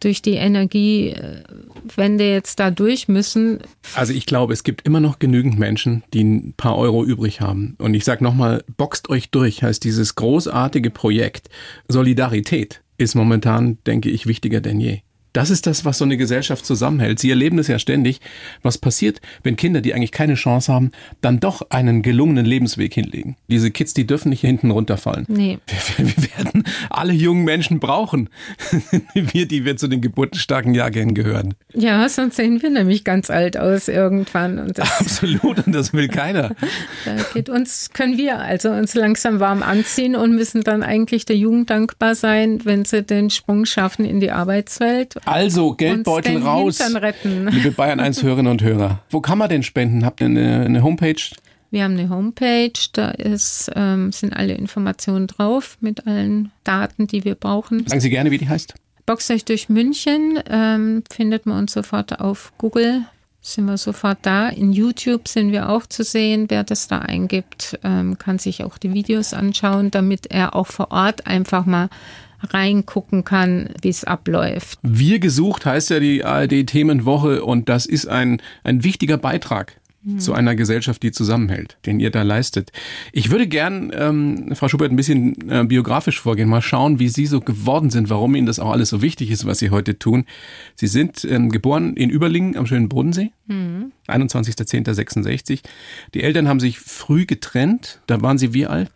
durch 0.05 0.23
die 0.23 0.35
Energiewende 0.35 2.31
jetzt 2.31 2.61
da 2.61 2.71
durch 2.71 3.09
müssen. 3.09 3.61
Also 3.95 4.13
ich 4.13 4.27
glaube, 4.27 4.53
es 4.53 4.65
gibt 4.65 4.87
immer 4.87 5.01
noch 5.01 5.19
genügend 5.19 5.59
Menschen, 5.59 6.03
die 6.13 6.25
ein 6.25 6.55
paar 6.57 6.77
Euro 6.77 7.05
übrig 7.05 7.41
haben. 7.41 7.77
Und 7.79 7.95
ich 7.95 8.05
sage 8.05 8.25
nochmal, 8.25 8.65
boxt 8.77 9.09
euch 9.11 9.31
durch, 9.31 9.63
heißt 9.63 9.85
dieses 9.85 10.15
großartige 10.15 10.91
Projekt. 10.91 11.49
Solidarität 11.89 12.83
ist 12.99 13.15
momentan, 13.15 13.79
denke 13.87 14.11
ich, 14.11 14.27
wichtiger 14.27 14.61
denn 14.61 14.81
je. 14.81 15.01
Das 15.33 15.49
ist 15.49 15.67
das, 15.67 15.85
was 15.85 15.99
so 15.99 16.05
eine 16.05 16.17
Gesellschaft 16.17 16.67
zusammenhält. 16.67 17.19
Sie 17.19 17.31
erleben 17.31 17.59
es 17.59 17.69
ja 17.69 17.79
ständig. 17.79 18.21
Was 18.63 18.77
passiert, 18.77 19.21
wenn 19.43 19.57
Kinder, 19.57 19.81
die 19.81 19.95
eigentlich 19.95 20.13
keine 20.13 20.35
Chance 20.35 20.73
haben, 20.73 20.93
dann 21.23 21.41
doch 21.41 21.71
einen 21.71 22.03
gelungenen 22.03 22.45
Lebensweg 22.45 22.93
hinlegen? 22.93 23.37
Diese 23.49 23.71
Kids, 23.71 23.95
die 23.95 24.07
dürfen 24.07 24.29
nicht 24.29 24.43
hinten 24.43 24.71
runterfallen. 24.71 25.25
Nee. 25.29 25.59
Wir, 25.97 26.07
wir 26.07 26.23
werden 26.37 26.65
alle 26.91 27.13
jungen 27.13 27.45
Menschen 27.45 27.81
brauchen. 27.81 28.29
wir, 29.15 29.47
die 29.47 29.65
wir 29.65 29.77
zu 29.77 29.89
den 29.89 30.01
geburtenstarken 30.01 30.75
Jahrgängen 30.75 31.15
gehören. 31.15 31.55
Ja, 31.75 32.09
sonst 32.09 32.37
sehen 32.37 32.63
wir 32.63 32.71
nämlich 32.71 33.05
ganz 33.05 33.31
alt 33.31 33.57
aus 33.57 33.89
irgendwann. 33.89 34.59
Und 34.59 34.79
das, 34.79 34.91
Absolut, 35.01 35.67
und 35.67 35.75
das 35.75 35.93
will 35.93 36.09
keiner. 36.09 36.55
da 37.05 37.17
geht 37.35 37.49
uns, 37.49 37.91
können 37.93 38.17
wir 38.17 38.39
also 38.39 38.71
uns 38.71 38.95
langsam 38.95 39.41
warm 39.41 39.63
anziehen 39.63 40.17
und 40.17 40.35
müssen 40.35 40.63
dann 40.63 40.83
eigentlich 40.83 41.25
der 41.25 41.37
Jugend 41.37 41.71
dankbar 41.71 42.15
sein, 42.15 42.61
wenn 42.65 42.85
sie 42.85 43.03
den 43.03 43.31
Sprung 43.31 43.65
schaffen 43.65 44.05
in 44.05 44.21
die 44.21 44.31
Arbeitswelt. 44.31 45.17
Also, 45.25 45.75
Geldbeutel 45.75 46.35
den 46.35 46.43
raus. 46.43 46.81
Liebe 47.23 47.71
Bayern 47.71 48.01
1 48.01 48.23
Hörerinnen 48.23 48.51
und 48.51 48.63
Hörer. 48.63 49.01
Wo 49.11 49.21
kann 49.21 49.39
man 49.39 49.49
denn 49.49 49.63
spenden? 49.63 50.05
Habt 50.05 50.21
ihr 50.21 50.27
eine, 50.27 50.65
eine 50.65 50.83
Homepage? 50.83 51.23
Wir 51.71 51.85
haben 51.85 51.97
eine 51.99 52.11
Homepage, 52.11 52.73
da 52.93 53.11
ist, 53.13 53.71
ähm, 53.75 54.13
sind 54.13 54.35
alle 54.35 54.53
Informationen 54.55 55.27
drauf 55.27 55.79
mit 55.81 56.07
allen 56.07 56.53
Daten, 56.65 57.07
die 57.07 57.25
wir 57.25 57.35
brauchen. 57.35 57.87
Sagen 57.87 58.01
Sie 58.01 58.11
gerne, 58.11 58.31
wie 58.31 58.37
die 58.37 58.49
heißt. 58.49 58.75
Boxt 59.07 59.31
euch 59.31 59.47
durch 59.47 59.69
München, 59.71 60.39
ähm, 60.51 61.03
findet 61.11 61.47
man 61.47 61.59
uns 61.59 61.73
sofort 61.73 62.21
auf 62.21 62.53
Google, 62.59 63.07
sind 63.41 63.65
wir 63.65 63.79
sofort 63.79 64.19
da. 64.23 64.51
In 64.51 64.73
YouTube 64.73 65.27
sind 65.29 65.51
wir 65.51 65.71
auch 65.71 65.87
zu 65.87 66.05
sehen. 66.05 66.47
Wer 66.49 66.63
das 66.63 66.89
da 66.89 66.99
eingibt, 66.99 67.79
ähm, 67.83 68.19
kann 68.19 68.39
sich 68.39 68.63
auch 68.63 68.77
die 68.77 68.93
Videos 68.93 69.33
anschauen, 69.33 69.91
damit 69.91 70.31
er 70.31 70.55
auch 70.55 70.67
vor 70.69 70.93
Ort 70.93 71.27
einfach 71.27 71.65
mal 71.65 71.89
reingucken 72.51 73.25
kann, 73.25 73.71
wie 73.81 73.89
es 73.89 74.05
abläuft. 74.05 74.79
Wir 74.83 75.19
gesucht 75.19 75.67
heißt 75.67 75.91
ja 75.91 76.01
die 76.01 76.25
ARD-Themenwoche 76.25 77.45
und 77.45 77.69
das 77.69 77.87
ist 77.87 78.07
ein, 78.07 78.41
ein 78.65 78.85
wichtiger 78.85 79.19
Beitrag 79.19 79.77
zu 80.19 80.33
einer 80.33 80.57
Gesellschaft, 80.57 81.03
die 81.05 81.13
zusammenhält, 81.13 81.77
den 81.87 82.01
ihr 82.01 82.11
da 82.11 82.23
leistet. 82.23 82.73
Ich 83.13 83.31
würde 83.31 83.47
gern, 83.47 83.93
ähm, 83.95 84.53
Frau 84.55 84.67
Schubert, 84.67 84.91
ein 84.91 84.97
bisschen 84.97 85.49
äh, 85.49 85.65
biografisch 85.65 86.21
vorgehen, 86.21 86.49
mal 86.49 86.61
schauen, 86.61 86.99
wie 86.99 87.09
Sie 87.09 87.27
so 87.27 87.41
geworden 87.41 87.91
sind, 87.91 88.11
warum 88.11 88.35
Ihnen 88.35 88.47
das 88.47 88.59
auch 88.59 88.73
alles 88.73 88.89
so 88.89 89.01
wichtig 89.01 89.31
ist, 89.31 89.47
was 89.47 89.61
Sie 89.61 89.71
heute 89.71 90.01
tun. 90.01 90.25
Sie 90.75 90.89
sind 90.89 91.25
ähm, 91.25 91.51
geboren 91.51 91.95
in 91.95 92.11
Überlingen 92.11 92.57
am 92.57 92.67
schönen 92.67 92.89
Bodensee, 92.89 93.31
21.10.66. 94.09 95.61
Die 96.15 96.23
Eltern 96.23 96.49
haben 96.49 96.59
sich 96.59 96.81
früh 96.81 97.25
getrennt, 97.25 98.01
da 98.09 98.21
waren 98.23 98.39
Sie 98.39 98.55
wie 98.55 98.67
alt? 98.67 98.91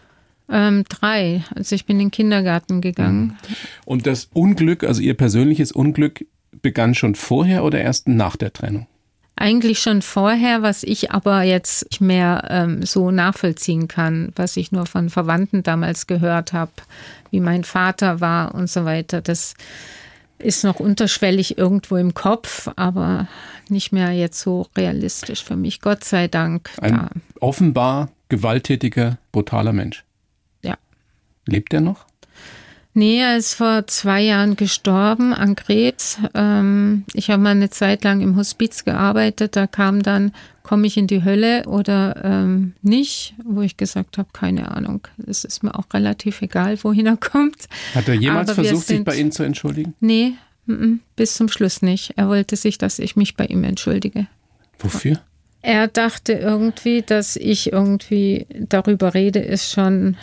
Ähm, 0.49 0.85
drei, 0.88 1.43
also 1.55 1.75
ich 1.75 1.87
bin 1.87 1.97
in 1.97 2.07
den 2.07 2.11
Kindergarten 2.11 2.81
gegangen. 2.81 3.37
Und 3.85 4.07
das 4.07 4.29
Unglück, 4.33 4.85
also 4.85 5.00
Ihr 5.00 5.15
persönliches 5.15 5.73
Unglück, 5.73 6.25
begann 6.62 6.95
schon 6.95 7.15
vorher 7.15 7.65
oder 7.65 7.81
erst 7.81 8.09
nach 8.09 8.37
der 8.37 8.53
Trennung? 8.53 8.87
Eigentlich 9.38 9.81
schon 9.81 10.00
vorher, 10.00 10.62
was 10.62 10.83
ich 10.83 11.11
aber 11.11 11.43
jetzt 11.43 11.85
nicht 11.91 12.00
mehr 12.00 12.47
ähm, 12.49 12.83
so 12.85 13.11
nachvollziehen 13.11 13.87
kann, 13.87 14.33
was 14.35 14.57
ich 14.57 14.73
nur 14.73 14.87
von 14.87 15.11
Verwandten 15.11 15.62
damals 15.62 16.07
gehört 16.07 16.55
habe, 16.55 16.73
wie 17.31 17.41
mein 17.41 17.62
Vater 17.65 18.21
war 18.21 18.55
und 18.55 18.71
so 18.71 18.87
weiter. 18.87 19.21
Das 19.21 19.55
ist 20.38 20.65
noch 20.65 20.81
unterschwellig 20.81 21.59
irgendwo 21.59 21.97
im 21.97 22.15
Kopf, 22.15 22.71
aber 22.76 23.29
nicht 23.69 23.93
mehr 23.93 24.12
jetzt 24.12 24.41
so 24.41 24.69
realistisch 24.76 25.45
für 25.45 25.57
mich. 25.57 25.81
Gott 25.81 26.05
sei 26.05 26.29
Dank. 26.29 26.71
Ein 26.81 26.93
Da. 26.95 27.11
offenbar 27.41 28.09
gewalttätiger, 28.29 29.19
brutaler 29.33 29.73
Mensch. 29.73 30.05
Lebt 31.47 31.73
er 31.75 31.81
noch? 31.81 32.07
Nee, 32.95 33.19
er 33.21 33.37
ist 33.37 33.53
vor 33.55 33.87
zwei 33.88 34.23
Jahren 34.23 34.57
gestorben 34.57 35.35
an 35.35 35.55
Krebs. 35.55 36.17
Ähm, 36.33 37.05
ich 37.12 37.29
habe 37.31 37.43
mal 37.43 37.50
eine 37.50 37.69
Zeit 37.69 38.05
lang 38.05 38.23
im 38.23 38.37
Hospiz 38.37 38.85
gearbeitet. 38.85 39.55
Da 39.55 39.67
kam 39.67 40.03
dann, 40.03 40.33
komme 40.62 40.87
ich 40.87 40.97
in 40.97 41.07
die 41.07 41.23
Hölle 41.23 41.65
oder 41.67 42.25
ähm, 42.25 42.73
nicht, 42.81 43.35
wo 43.45 43.61
ich 43.61 43.76
gesagt 43.76 44.17
habe, 44.17 44.31
keine 44.33 44.71
Ahnung. 44.71 45.07
Es 45.26 45.45
ist 45.45 45.62
mir 45.62 45.75
auch 45.79 45.85
relativ 45.93 46.41
egal, 46.41 46.83
wohin 46.85 47.05
er 47.07 47.19
kommt. 47.19 47.69
Hat 47.95 48.09
er 48.09 48.15
jemals 48.15 48.49
Aber 48.49 48.62
versucht, 48.65 48.87
sich 48.87 48.97
sind- 48.97 49.05
bei 49.05 49.17
Ihnen 49.17 49.31
zu 49.31 49.43
entschuldigen? 49.43 49.95
Nee, 50.00 50.33
mm, 50.65 50.73
mm, 50.73 51.00
bis 51.17 51.35
zum 51.35 51.49
Schluss 51.50 51.83
nicht. 51.83 52.15
Er 52.17 52.29
wollte 52.29 52.57
sich, 52.57 52.79
dass 52.79 52.99
ich 52.99 53.15
mich 53.15 53.37
bei 53.37 53.45
ihm 53.45 53.62
entschuldige. 53.65 54.26
Wofür? 54.79 55.21
Er 55.68 55.88
dachte 55.88 56.32
irgendwie, 56.35 57.02
dass 57.02 57.35
ich 57.35 57.73
irgendwie 57.73 58.46
darüber 58.68 59.14
rede, 59.14 59.40
ist 59.40 59.73
schon 59.73 60.16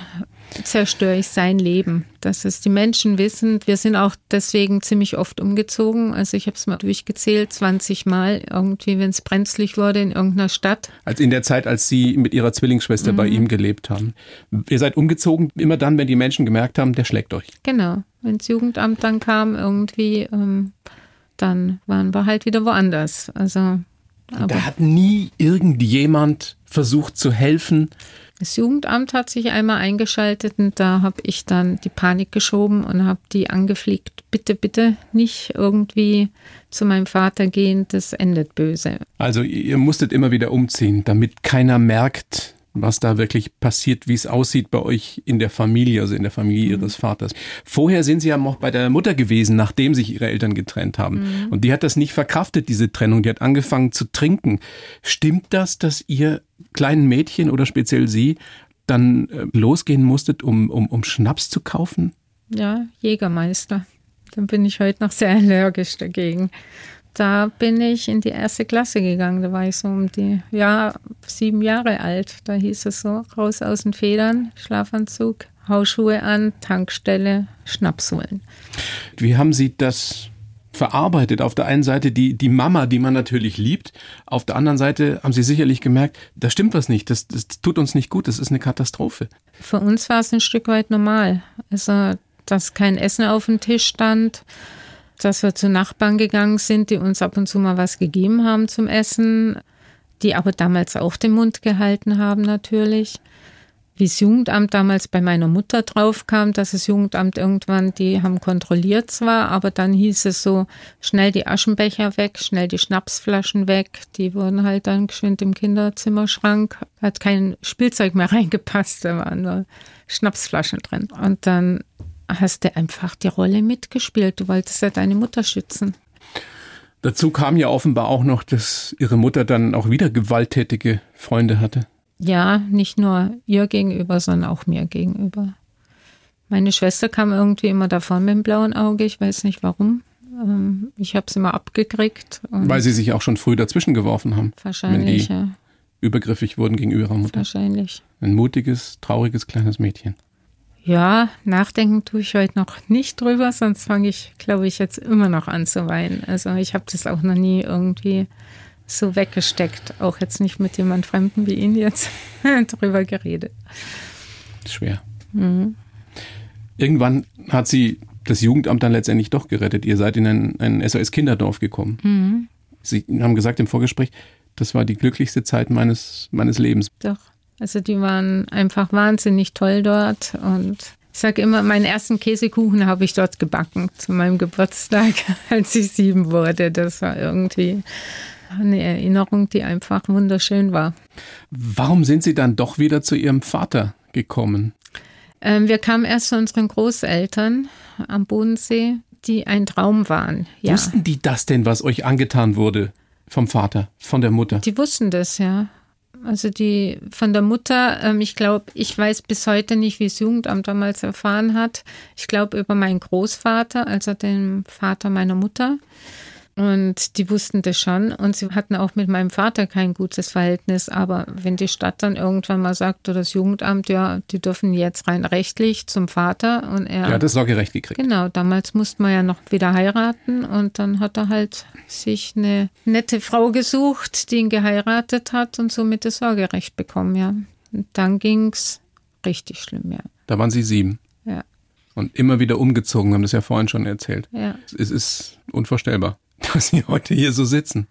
zerstöre 0.63 1.17
ich 1.17 1.27
sein 1.27 1.59
Leben. 1.59 2.05
Dass 2.21 2.45
es 2.45 2.62
die 2.62 2.69
Menschen 2.69 3.17
wissen. 3.17 3.59
Wir 3.65 3.75
sind 3.75 3.97
auch 3.97 4.15
deswegen 4.31 4.81
ziemlich 4.81 5.17
oft 5.17 5.41
umgezogen. 5.41 6.13
Also 6.13 6.38
ich 6.38 6.47
habe 6.47 6.55
es 6.55 6.65
mal 6.65 6.77
durchgezählt, 6.77 7.51
20 7.51 8.05
Mal 8.05 8.41
irgendwie, 8.50 8.97
wenn 9.00 9.09
es 9.09 9.19
brenzlig 9.19 9.75
wurde 9.75 10.00
in 10.00 10.12
irgendeiner 10.13 10.47
Stadt. 10.47 10.89
Als 11.03 11.19
in 11.19 11.29
der 11.29 11.43
Zeit, 11.43 11.67
als 11.67 11.89
Sie 11.89 12.15
mit 12.15 12.33
Ihrer 12.33 12.53
Zwillingsschwester 12.53 13.12
bei 13.12 13.27
Mhm. 13.27 13.33
ihm 13.35 13.47
gelebt 13.50 13.89
haben. 13.89 14.13
Ihr 14.69 14.79
seid 14.79 14.95
umgezogen, 14.95 15.50
immer 15.55 15.75
dann, 15.75 15.97
wenn 15.97 16.07
die 16.07 16.15
Menschen 16.15 16.45
gemerkt 16.45 16.79
haben, 16.79 16.93
der 16.93 17.03
schlägt 17.03 17.33
euch. 17.33 17.47
Genau. 17.63 18.01
Wenn 18.21 18.38
das 18.38 18.47
Jugendamt 18.47 19.03
dann 19.03 19.19
kam, 19.19 19.55
irgendwie, 19.55 20.21
ähm, 20.31 20.71
dann 21.35 21.81
waren 21.85 22.13
wir 22.13 22.25
halt 22.25 22.45
wieder 22.45 22.63
woanders. 22.63 23.29
Also, 23.31 23.79
aber 24.35 24.47
Da 24.47 24.65
hat 24.65 24.79
nie 24.79 25.31
irgendjemand 25.37 26.57
versucht 26.65 27.17
zu 27.17 27.31
helfen. 27.31 27.89
Das 28.39 28.55
Jugendamt 28.55 29.13
hat 29.13 29.29
sich 29.29 29.51
einmal 29.51 29.77
eingeschaltet 29.77 30.55
und 30.57 30.79
da 30.79 31.01
habe 31.01 31.21
ich 31.23 31.45
dann 31.45 31.79
die 31.83 31.89
Panik 31.89 32.31
geschoben 32.31 32.83
und 32.83 33.05
habe 33.05 33.19
die 33.31 33.49
angefliegt. 33.49 34.23
Bitte, 34.31 34.55
bitte 34.55 34.97
nicht 35.13 35.53
irgendwie 35.55 36.29
zu 36.69 36.83
meinem 36.83 37.05
Vater 37.05 37.47
gehen, 37.47 37.85
das 37.89 38.11
endet 38.11 38.55
böse. 38.55 38.97
Also 39.17 39.43
ihr 39.43 39.77
musstet 39.77 40.11
immer 40.11 40.31
wieder 40.31 40.51
umziehen, 40.51 41.03
damit 41.05 41.43
keiner 41.43 41.77
merkt, 41.79 42.55
was 42.74 43.00
da 43.00 43.18
wirklich 43.18 43.60
passiert, 43.60 44.08
wie 44.08 44.13
es 44.13 44.25
aussieht 44.25 44.72
bei 44.72 44.80
euch 44.80 45.22
in 45.25 45.39
der 45.39 45.50
Familie, 45.50 46.01
also 46.01 46.15
in 46.15 46.24
der 46.24 46.32
Familie 46.32 46.75
mhm. 46.75 46.82
ihres 46.82 46.96
Vaters. 46.96 47.34
Vorher 47.63 48.03
sind 48.03 48.22
sie 48.22 48.30
ja 48.30 48.38
noch 48.38 48.56
bei 48.56 48.72
der 48.72 48.89
Mutter 48.89 49.13
gewesen, 49.13 49.56
nachdem 49.56 49.94
sich 49.94 50.13
ihre 50.13 50.27
Eltern 50.27 50.53
getrennt 50.53 50.98
haben. 50.98 51.20
Mhm. 51.20 51.51
Und 51.51 51.63
die 51.63 51.72
hat 51.72 51.84
das 51.84 51.96
nicht 51.96 52.13
verkraftet, 52.13 52.70
diese 52.70 52.92
Trennung. 52.92 53.24
Die 53.24 53.30
hat 53.30 53.42
angefangen 53.42 53.92
zu 53.92 54.12
trinken. 54.12 54.60
Stimmt 55.01 55.48
das, 55.51 55.77
dass 55.77 56.03
ihr 56.08 56.42
kleinen 56.74 57.08
Mädchen 57.08 57.51
oder 57.51 57.65
speziell 57.65 58.08
sie 58.08 58.38
dann 58.88 59.30
äh, 59.30 59.46
losgehen 59.53 60.03
musstet, 60.03 60.44
um, 60.44 60.70
um, 60.70 60.88
um 60.88 61.03
Schnaps 61.03 61.50
zu 61.50 61.62
kaufen? 61.62 62.13
Ja, 62.50 62.86
Jägermeister. 63.00 63.86
Dann 64.36 64.48
bin 64.48 64.65
ich 64.65 64.80
heute 64.80 65.03
noch 65.03 65.12
sehr 65.12 65.30
allergisch 65.30 65.98
dagegen 65.98 66.50
da 67.13 67.51
bin 67.60 67.79
ich 67.79 68.08
in 68.08 68.22
die 68.22 68.29
erste 68.29 68.65
Klasse 68.65 69.01
gegangen. 69.01 69.41
Da 69.41 69.51
war 69.51 69.67
ich 69.67 69.77
so 69.77 69.88
um 69.88 70.12
die, 70.12 70.41
ja, 70.51 70.93
sieben 71.25 71.62
Jahre 71.62 72.00
alt. 72.00 72.38
Da 72.46 72.53
hieß 72.53 72.88
es 72.88 73.01
so, 73.01 73.24
raus 73.38 73.62
aus 73.62 73.84
den 73.84 73.93
Federn, 73.93 74.51
Schlafanzug, 74.55 75.46
Hausschuhe 75.67 76.24
an, 76.24 76.53
Tankstelle, 76.62 77.48
Schnaps 77.65 78.12
holen. 78.12 78.41
Wie 79.17 79.38
haben 79.38 79.53
Sie 79.53 79.77
das 79.77 80.29
verarbeitet? 80.74 81.41
Auf 81.41 81.53
der 81.53 81.65
einen 81.65 81.84
Seite 81.84 82.12
die, 82.12 82.36
die 82.36 82.50
Mama, 82.50 82.88
die 82.88 83.00
man 83.00 83.13
natürlich 83.13 83.58
liebt. 83.58 83.93
Auf 84.25 84.43
der 84.43 84.55
anderen 84.55 84.79
Seite 84.79 85.22
haben 85.24 85.34
Sie 85.34 85.43
sicherlich 85.43 85.82
gemerkt, 85.82 86.17
da 86.36 86.50
stimmt 86.50 86.74
was 86.74 86.89
nicht. 86.89 87.12
Das, 87.12 87.27
das 87.27 87.48
tut 87.62 87.77
uns 87.77 87.93
nicht 87.93 88.10
gut. 88.10 88.27
Das 88.27 88.39
ist 88.39 88.50
eine 88.50 88.60
Katastrophe. 88.60 89.29
Für 89.53 89.79
uns 89.79 90.10
war 90.10 90.20
es 90.20 90.34
ein 90.34 90.41
Stück 90.41 90.67
weit 90.67 90.89
normal. 90.89 91.43
Also, 91.70 92.17
dass 92.48 92.74
kein 92.74 92.98
Essen 92.98 93.25
auf 93.25 93.46
dem 93.46 93.60
Tisch 93.60 93.86
stand 93.86 94.43
dass 95.20 95.43
wir 95.43 95.55
zu 95.55 95.70
Nachbarn 95.70 96.17
gegangen 96.17 96.58
sind, 96.58 96.89
die 96.89 96.98
uns 96.98 97.22
ab 97.22 97.38
und 97.38 97.48
zu 97.48 97.60
mal 97.60 97.77
was 97.77 98.00
gegeben 98.00 98.46
haben 98.46 98.67
zum 98.67 98.88
Essen, 98.88 99.60
die 100.22 100.36
aber 100.36 100.51
damals 100.51 100.96
auch 100.96 101.17
den 101.17 101.32
Mund 101.32 101.62
gehalten 101.62 102.17
haben 102.17 102.41
natürlich. 102.41 103.20
Wie 103.96 104.05
das 104.05 104.20
Jugendamt 104.20 104.74
damals 104.74 105.08
bei 105.08 105.22
meiner 105.22 105.48
Mutter 105.48 105.84
draufkam, 105.84 106.51
dass 106.51 106.72
das 106.72 106.88
Jugendamt 106.88 107.38
irgendwann, 107.38 107.93
die 107.93 108.24
haben 108.24 108.39
kontrolliert 108.39 109.12
zwar, 109.12 109.50
aber 109.50 109.70
dann 109.70 109.93
hieß 109.93 110.25
es 110.25 110.41
so, 110.41 110.65
schnell 111.00 111.32
die 111.32 111.46
Aschenbecher 111.46 112.17
weg, 112.17 112.39
schnell 112.39 112.67
die 112.67 112.79
Schnapsflaschen 112.79 113.67
weg. 113.67 114.01
Die 114.17 114.34
wurden 114.34 114.63
halt 114.63 114.88
dann 114.88 115.05
geschwind 115.05 115.43
im 115.43 115.53
Kinderzimmerschrank. 115.53 116.79
Hat 117.03 117.20
kein 117.20 117.55
Spielzeug 117.62 118.15
mehr 118.15 118.32
reingepasst, 118.32 119.05
da 119.05 119.17
waren 119.17 119.43
nur 119.43 119.65
Schnapsflaschen 120.08 120.79
drin. 120.79 121.08
Und 121.12 121.46
dann 121.46 121.84
hast 122.27 122.63
du 122.63 122.75
einfach 122.75 123.15
die 123.15 123.27
Rolle 123.27 123.62
mitgespielt. 123.62 124.39
Du 124.39 124.48
wolltest 124.48 124.82
ja 124.82 124.89
deine 124.89 125.15
Mutter 125.15 125.44
schützen. 125.44 125.96
Dazu 127.01 127.32
kam 127.32 127.58
ja 127.58 127.68
offenbar 127.68 128.08
auch 128.08 128.24
noch, 128.24 128.44
dass 128.44 128.96
ihre 128.98 129.18
Mutter 129.18 129.44
dann 129.44 129.75
auch 129.75 129.89
wieder 129.89 130.10
gewalttätige 130.10 131.01
Freunde 131.13 131.60
hatte. 131.60 131.86
Ja, 132.18 132.60
nicht 132.60 132.98
nur 132.98 133.34
ihr 133.46 133.68
gegenüber, 133.68 134.22
sondern 134.22 134.50
auch 134.50 134.68
mir 134.68 134.86
gegenüber. 134.86 135.53
Meine 136.48 136.72
Schwester 136.72 137.10
kam 137.10 137.34
irgendwie 137.34 137.68
immer 137.68 137.88
davon 137.89 138.24
mit 138.24 138.36
dem 138.36 138.44
blauen 138.44 138.74
Auge, 138.74 139.03
ich 139.03 139.20
weiß 139.20 139.44
nicht 139.44 139.63
warum. 139.63 140.03
Ähm, 140.42 140.94
ich 140.96 141.15
habe 141.15 141.25
sie 141.30 141.39
immer 141.39 141.53
abgekriegt. 141.53 142.42
Weil 142.50 142.82
sie 142.82 142.92
sich 142.92 143.12
auch 143.12 143.22
schon 143.22 143.38
früh 143.38 143.56
dazwischen 143.56 143.94
geworfen 143.94 144.36
haben. 144.36 144.53
Wahrscheinlich, 144.63 145.30
wenn 145.30 145.36
ja. 145.36 145.48
Übergriffig 146.00 146.58
wurden 146.58 146.77
gegenüber 146.77 147.01
ihrer 147.03 147.18
Mutter. 147.18 147.38
Wahrscheinlich. 147.38 148.01
Ein 148.22 148.34
mutiges, 148.34 149.00
trauriges 149.01 149.48
kleines 149.48 149.80
Mädchen. 149.80 150.15
Ja, 150.85 151.29
nachdenken 151.45 152.03
tue 152.03 152.21
ich 152.21 152.35
heute 152.35 152.59
noch 152.59 152.77
nicht 152.89 153.21
drüber, 153.21 153.53
sonst 153.53 153.85
fange 153.85 154.09
ich, 154.09 154.33
glaube 154.37 154.67
ich, 154.67 154.79
jetzt 154.79 154.97
immer 154.97 155.29
noch 155.29 155.47
an 155.47 155.65
zu 155.65 155.87
weinen. 155.87 156.23
Also 156.25 156.53
ich 156.55 156.73
habe 156.73 156.83
das 156.91 157.07
auch 157.07 157.21
noch 157.21 157.35
nie 157.35 157.61
irgendwie 157.61 158.27
so 158.85 159.15
weggesteckt, 159.15 160.01
auch 160.01 160.19
jetzt 160.19 160.41
nicht 160.41 160.59
mit 160.59 160.77
jemand 160.77 161.05
Fremden 161.05 161.47
wie 161.47 161.53
Ihnen 161.53 161.75
jetzt 161.75 162.09
drüber 162.67 163.05
geredet. 163.05 163.53
Schwer. 164.67 165.01
Mhm. 165.31 165.75
Irgendwann 166.75 167.25
hat 167.49 167.67
sie 167.67 167.99
das 168.25 168.41
Jugendamt 168.41 168.83
dann 168.83 168.91
letztendlich 168.91 169.29
doch 169.29 169.47
gerettet. 169.47 169.85
Ihr 169.85 169.95
seid 169.95 170.17
in 170.17 170.27
ein, 170.27 170.59
ein 170.59 170.87
SOS-Kinderdorf 170.87 171.59
gekommen. 171.59 171.97
Mhm. 172.03 172.47
Sie 172.81 173.05
haben 173.21 173.35
gesagt 173.35 173.61
im 173.61 173.67
Vorgespräch, 173.67 174.11
das 174.57 174.75
war 174.75 174.83
die 174.83 174.96
glücklichste 174.96 175.43
Zeit 175.43 175.69
meines, 175.69 176.27
meines 176.31 176.59
Lebens. 176.59 176.89
Doch. 177.00 177.32
Also 177.59 177.79
die 177.79 178.00
waren 178.00 178.48
einfach 178.50 178.92
wahnsinnig 178.92 179.53
toll 179.53 179.83
dort 179.83 180.33
und 180.42 180.77
ich 181.13 181.20
sage 181.20 181.44
immer, 181.44 181.61
meinen 181.61 181.85
ersten 181.85 182.20
Käsekuchen 182.20 182.87
habe 182.87 183.05
ich 183.05 183.13
dort 183.13 183.37
gebacken 183.37 183.89
zu 183.96 184.11
meinem 184.11 184.39
Geburtstag, 184.39 185.13
als 185.50 185.75
ich 185.75 185.92
sieben 185.92 186.31
wurde. 186.31 186.72
Das 186.72 187.03
war 187.03 187.16
irgendwie 187.16 187.83
eine 188.50 188.81
Erinnerung, 188.81 189.48
die 189.50 189.63
einfach 189.63 190.01
wunderschön 190.07 190.72
war. 190.72 190.94
Warum 191.51 192.03
sind 192.03 192.24
Sie 192.24 192.33
dann 192.33 192.55
doch 192.55 192.79
wieder 192.79 193.03
zu 193.03 193.16
Ihrem 193.16 193.44
Vater 193.44 193.94
gekommen? 194.11 194.74
Ähm, 195.42 195.68
wir 195.68 195.77
kamen 195.77 196.05
erst 196.05 196.29
zu 196.29 196.37
unseren 196.37 196.68
Großeltern 196.68 197.68
am 198.07 198.25
Bodensee, 198.25 198.96
die 199.25 199.46
ein 199.46 199.66
Traum 199.66 200.09
waren. 200.09 200.48
Ja. 200.61 200.74
Wussten 200.74 201.03
die 201.03 201.22
das 201.22 201.46
denn, 201.46 201.66
was 201.66 201.83
euch 201.83 202.05
angetan 202.05 202.55
wurde 202.55 202.92
vom 203.27 203.48
Vater, 203.48 203.89
von 204.00 204.22
der 204.22 204.31
Mutter? 204.31 204.59
Die 204.59 204.77
wussten 204.77 205.11
das, 205.11 205.37
ja. 205.37 205.68
Also 206.25 206.50
die 206.50 206.98
von 207.12 207.33
der 207.33 207.42
Mutter, 207.42 208.00
ähm, 208.01 208.22
ich 208.22 208.36
glaube, 208.36 208.66
ich 208.74 208.98
weiß 208.98 209.24
bis 209.24 209.46
heute 209.48 209.75
nicht, 209.75 210.00
wie 210.00 210.05
das 210.05 210.20
Jugendamt 210.20 210.68
damals 210.68 211.03
erfahren 211.03 211.53
hat. 211.53 211.83
Ich 212.16 212.27
glaube 212.27 212.59
über 212.59 212.75
meinen 212.75 213.00
Großvater, 213.00 213.88
also 213.88 214.14
den 214.14 214.64
Vater 214.68 215.09
meiner 215.09 215.36
Mutter. 215.36 215.77
Und 216.55 217.18
die 217.18 217.31
wussten 217.31 217.63
das 217.63 217.79
schon 217.79 218.11
und 218.11 218.35
sie 218.35 218.50
hatten 218.50 218.75
auch 218.75 218.94
mit 218.94 219.07
meinem 219.07 219.31
Vater 219.31 219.66
kein 219.66 219.96
gutes 219.96 220.29
Verhältnis. 220.29 220.87
Aber 220.87 221.25
wenn 221.27 221.55
die 221.55 221.68
Stadt 221.68 222.03
dann 222.03 222.16
irgendwann 222.16 222.61
mal 222.61 222.75
sagt 222.75 223.09
oder 223.09 223.22
das 223.22 223.33
Jugendamt, 223.33 223.89
ja, 223.89 224.20
die 224.29 224.39
dürfen 224.39 224.74
jetzt 224.74 225.07
rein 225.07 225.25
rechtlich 225.25 225.87
zum 225.87 226.07
Vater 226.07 226.72
und 226.72 226.85
er. 226.85 227.09
Ja, 227.09 227.18
das 227.18 227.33
Sorgerecht 227.33 227.74
gekriegt. 227.74 228.00
Genau, 228.00 228.29
damals 228.29 228.75
musste 228.75 229.01
man 229.01 229.11
ja 229.11 229.24
noch 229.24 229.39
wieder 229.50 229.74
heiraten 229.74 230.46
und 230.46 230.77
dann 230.77 231.00
hat 231.00 231.18
er 231.18 231.29
halt 231.29 231.66
sich 231.87 232.33
eine 232.35 232.70
nette 232.85 233.20
Frau 233.20 233.51
gesucht, 233.51 234.29
die 234.29 234.37
ihn 234.37 234.50
geheiratet 234.50 235.33
hat 235.33 235.57
und 235.57 235.72
somit 235.72 236.05
das 236.05 236.18
Sorgerecht 236.18 236.75
bekommen, 236.75 237.16
ja. 237.16 237.33
Und 237.72 237.87
dann 237.94 238.20
ging's 238.20 238.79
richtig 239.25 239.59
schlimm, 239.59 239.92
ja. 239.92 240.01
Da 240.27 240.37
waren 240.37 240.51
Sie 240.51 240.61
sieben. 240.61 241.00
Ja. 241.25 241.44
Und 241.96 242.16
immer 242.16 242.39
wieder 242.39 242.59
umgezogen, 242.59 243.13
haben 243.16 243.24
das 243.24 243.31
ja 243.31 243.42
vorhin 243.42 243.68
schon 243.68 243.87
erzählt. 243.87 244.29
Ja. 244.31 244.55
Es 244.77 244.92
ist 244.92 245.39
unvorstellbar 245.51 246.20
dass 246.53 246.68
Sie 246.68 246.84
heute 246.88 247.14
hier 247.14 247.32
so 247.32 247.46
sitzen, 247.46 247.88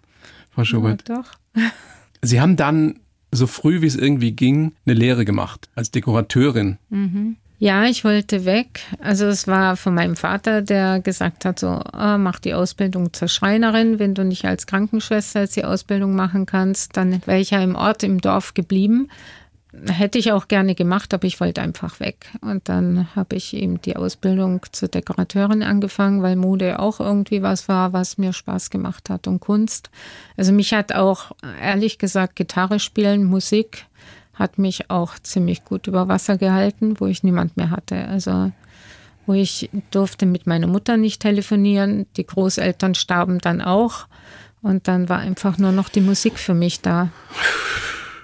Frau 0.51 0.63
Schubert. 0.63 1.07
Ja, 1.07 1.17
doch. 1.17 1.31
Sie 2.21 2.39
haben 2.39 2.55
dann 2.55 2.99
so 3.31 3.47
früh 3.47 3.81
wie 3.81 3.87
es 3.87 3.95
irgendwie 3.95 4.31
ging 4.31 4.73
eine 4.85 4.93
Lehre 4.93 5.25
gemacht 5.25 5.69
als 5.75 5.91
Dekorateurin. 5.91 6.77
Mhm. 6.89 7.37
Ja, 7.59 7.85
ich 7.85 8.03
wollte 8.03 8.43
weg. 8.43 8.81
Also 8.99 9.25
es 9.25 9.47
war 9.47 9.77
von 9.77 9.93
meinem 9.93 10.17
Vater, 10.17 10.61
der 10.61 10.99
gesagt 10.99 11.45
hat, 11.45 11.59
so 11.59 11.79
oh, 11.93 12.17
mach 12.17 12.39
die 12.39 12.53
Ausbildung 12.53 13.13
zur 13.13 13.29
Schreinerin. 13.29 13.99
Wenn 13.99 14.13
du 14.13 14.25
nicht 14.25 14.43
als 14.45 14.67
Krankenschwester 14.67 15.41
jetzt 15.41 15.55
die 15.55 15.63
Ausbildung 15.63 16.13
machen 16.13 16.45
kannst, 16.45 16.97
dann 16.97 17.25
wäre 17.25 17.39
ich 17.39 17.51
ja 17.51 17.63
im 17.63 17.75
Ort, 17.75 18.03
im 18.03 18.19
Dorf 18.19 18.53
geblieben. 18.53 19.07
Hätte 19.87 20.19
ich 20.19 20.31
auch 20.31 20.47
gerne 20.47 20.75
gemacht, 20.75 21.13
aber 21.15 21.25
ich 21.25 21.39
wollte 21.39 21.61
einfach 21.61 21.99
weg. 21.99 22.27
Und 22.41 22.69
dann 22.69 23.07
habe 23.15 23.35
ich 23.35 23.55
eben 23.55 23.81
die 23.81 23.95
Ausbildung 23.95 24.61
zur 24.71 24.87
Dekorateurin 24.87 25.63
angefangen, 25.63 26.21
weil 26.21 26.35
Mode 26.35 26.79
auch 26.79 26.99
irgendwie 26.99 27.41
was 27.41 27.67
war, 27.67 27.91
was 27.91 28.19
mir 28.19 28.33
Spaß 28.33 28.69
gemacht 28.69 29.09
hat 29.09 29.27
und 29.27 29.39
Kunst. 29.39 29.89
Also 30.37 30.51
mich 30.51 30.73
hat 30.73 30.93
auch, 30.93 31.31
ehrlich 31.59 31.97
gesagt, 31.97 32.35
Gitarre 32.35 32.79
spielen, 32.79 33.23
Musik 33.23 33.87
hat 34.35 34.59
mich 34.59 34.91
auch 34.91 35.17
ziemlich 35.19 35.65
gut 35.65 35.87
über 35.87 36.07
Wasser 36.07 36.37
gehalten, 36.37 36.99
wo 36.99 37.07
ich 37.07 37.23
niemand 37.23 37.57
mehr 37.57 37.71
hatte. 37.71 38.07
Also 38.07 38.51
wo 39.25 39.33
ich 39.33 39.69
durfte 39.89 40.25
mit 40.25 40.47
meiner 40.47 40.67
Mutter 40.67 40.97
nicht 40.97 41.21
telefonieren, 41.21 42.05
die 42.17 42.25
Großeltern 42.25 42.93
starben 42.93 43.39
dann 43.39 43.61
auch. 43.61 44.07
Und 44.61 44.87
dann 44.87 45.09
war 45.09 45.19
einfach 45.19 45.57
nur 45.57 45.71
noch 45.71 45.89
die 45.89 46.01
Musik 46.01 46.37
für 46.37 46.53
mich 46.53 46.81
da 46.81 47.09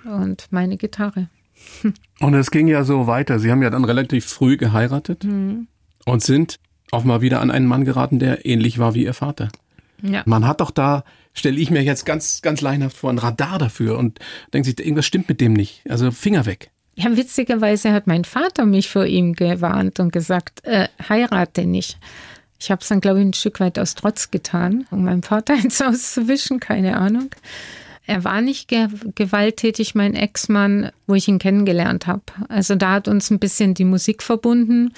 und 0.05 0.47
meine 0.51 0.77
Gitarre. 0.77 1.27
Und 2.19 2.33
es 2.33 2.51
ging 2.51 2.67
ja 2.67 2.83
so 2.83 3.07
weiter. 3.07 3.39
Sie 3.39 3.51
haben 3.51 3.61
ja 3.61 3.69
dann 3.69 3.85
relativ 3.85 4.25
früh 4.25 4.57
geheiratet 4.57 5.23
mhm. 5.23 5.67
und 6.05 6.21
sind 6.21 6.59
auch 6.91 7.05
mal 7.05 7.21
wieder 7.21 7.39
an 7.39 7.49
einen 7.49 7.65
Mann 7.65 7.85
geraten, 7.85 8.19
der 8.19 8.45
ähnlich 8.45 8.77
war 8.77 8.93
wie 8.93 9.05
ihr 9.05 9.13
Vater. 9.13 9.49
Ja. 10.01 10.23
Man 10.25 10.45
hat 10.45 10.59
doch 10.59 10.71
da, 10.71 11.03
stelle 11.33 11.57
ich 11.57 11.71
mir 11.71 11.81
jetzt 11.83 12.05
ganz, 12.05 12.41
ganz 12.41 12.61
leinhaft 12.61 12.97
vor, 12.97 13.09
ein 13.09 13.17
Radar 13.17 13.57
dafür 13.57 13.97
und 13.97 14.19
denkt 14.53 14.65
sich, 14.65 14.79
irgendwas 14.79 15.05
stimmt 15.05 15.29
mit 15.29 15.39
dem 15.39 15.53
nicht. 15.53 15.81
Also 15.89 16.11
Finger 16.11 16.45
weg. 16.45 16.71
Ja, 16.95 17.15
witzigerweise 17.15 17.93
hat 17.93 18.07
mein 18.07 18.25
Vater 18.25 18.65
mich 18.65 18.89
vor 18.89 19.05
ihm 19.05 19.33
gewarnt 19.33 19.99
und 20.01 20.11
gesagt, 20.11 20.65
äh, 20.65 20.89
heirate 21.07 21.65
nicht. 21.65 21.97
Ich 22.59 22.71
habe 22.71 22.81
es 22.81 22.89
dann, 22.89 22.99
glaube 22.99 23.19
ich, 23.19 23.25
ein 23.25 23.33
Stück 23.33 23.61
weit 23.61 23.79
aus 23.79 23.95
Trotz 23.95 24.31
getan, 24.31 24.85
um 24.91 25.05
meinem 25.05 25.23
Vater 25.23 25.53
ins 25.63 25.79
Haus 25.79 26.13
zu 26.13 26.27
wischen, 26.27 26.59
keine 26.59 26.97
Ahnung. 26.97 27.29
Er 28.09 28.23
war 28.23 28.41
nicht 28.41 28.67
ge 28.67 28.87
gewalttätig, 29.13 29.93
mein 29.93 30.15
Ex-Mann, 30.15 30.91
wo 31.05 31.13
ich 31.13 31.27
ihn 31.27 31.37
kennengelernt 31.37 32.07
habe. 32.07 32.23
Also 32.47 32.73
da 32.73 32.93
hat 32.93 33.07
uns 33.07 33.29
ein 33.29 33.37
bisschen 33.37 33.75
die 33.75 33.85
Musik 33.85 34.23
verbunden, 34.23 34.93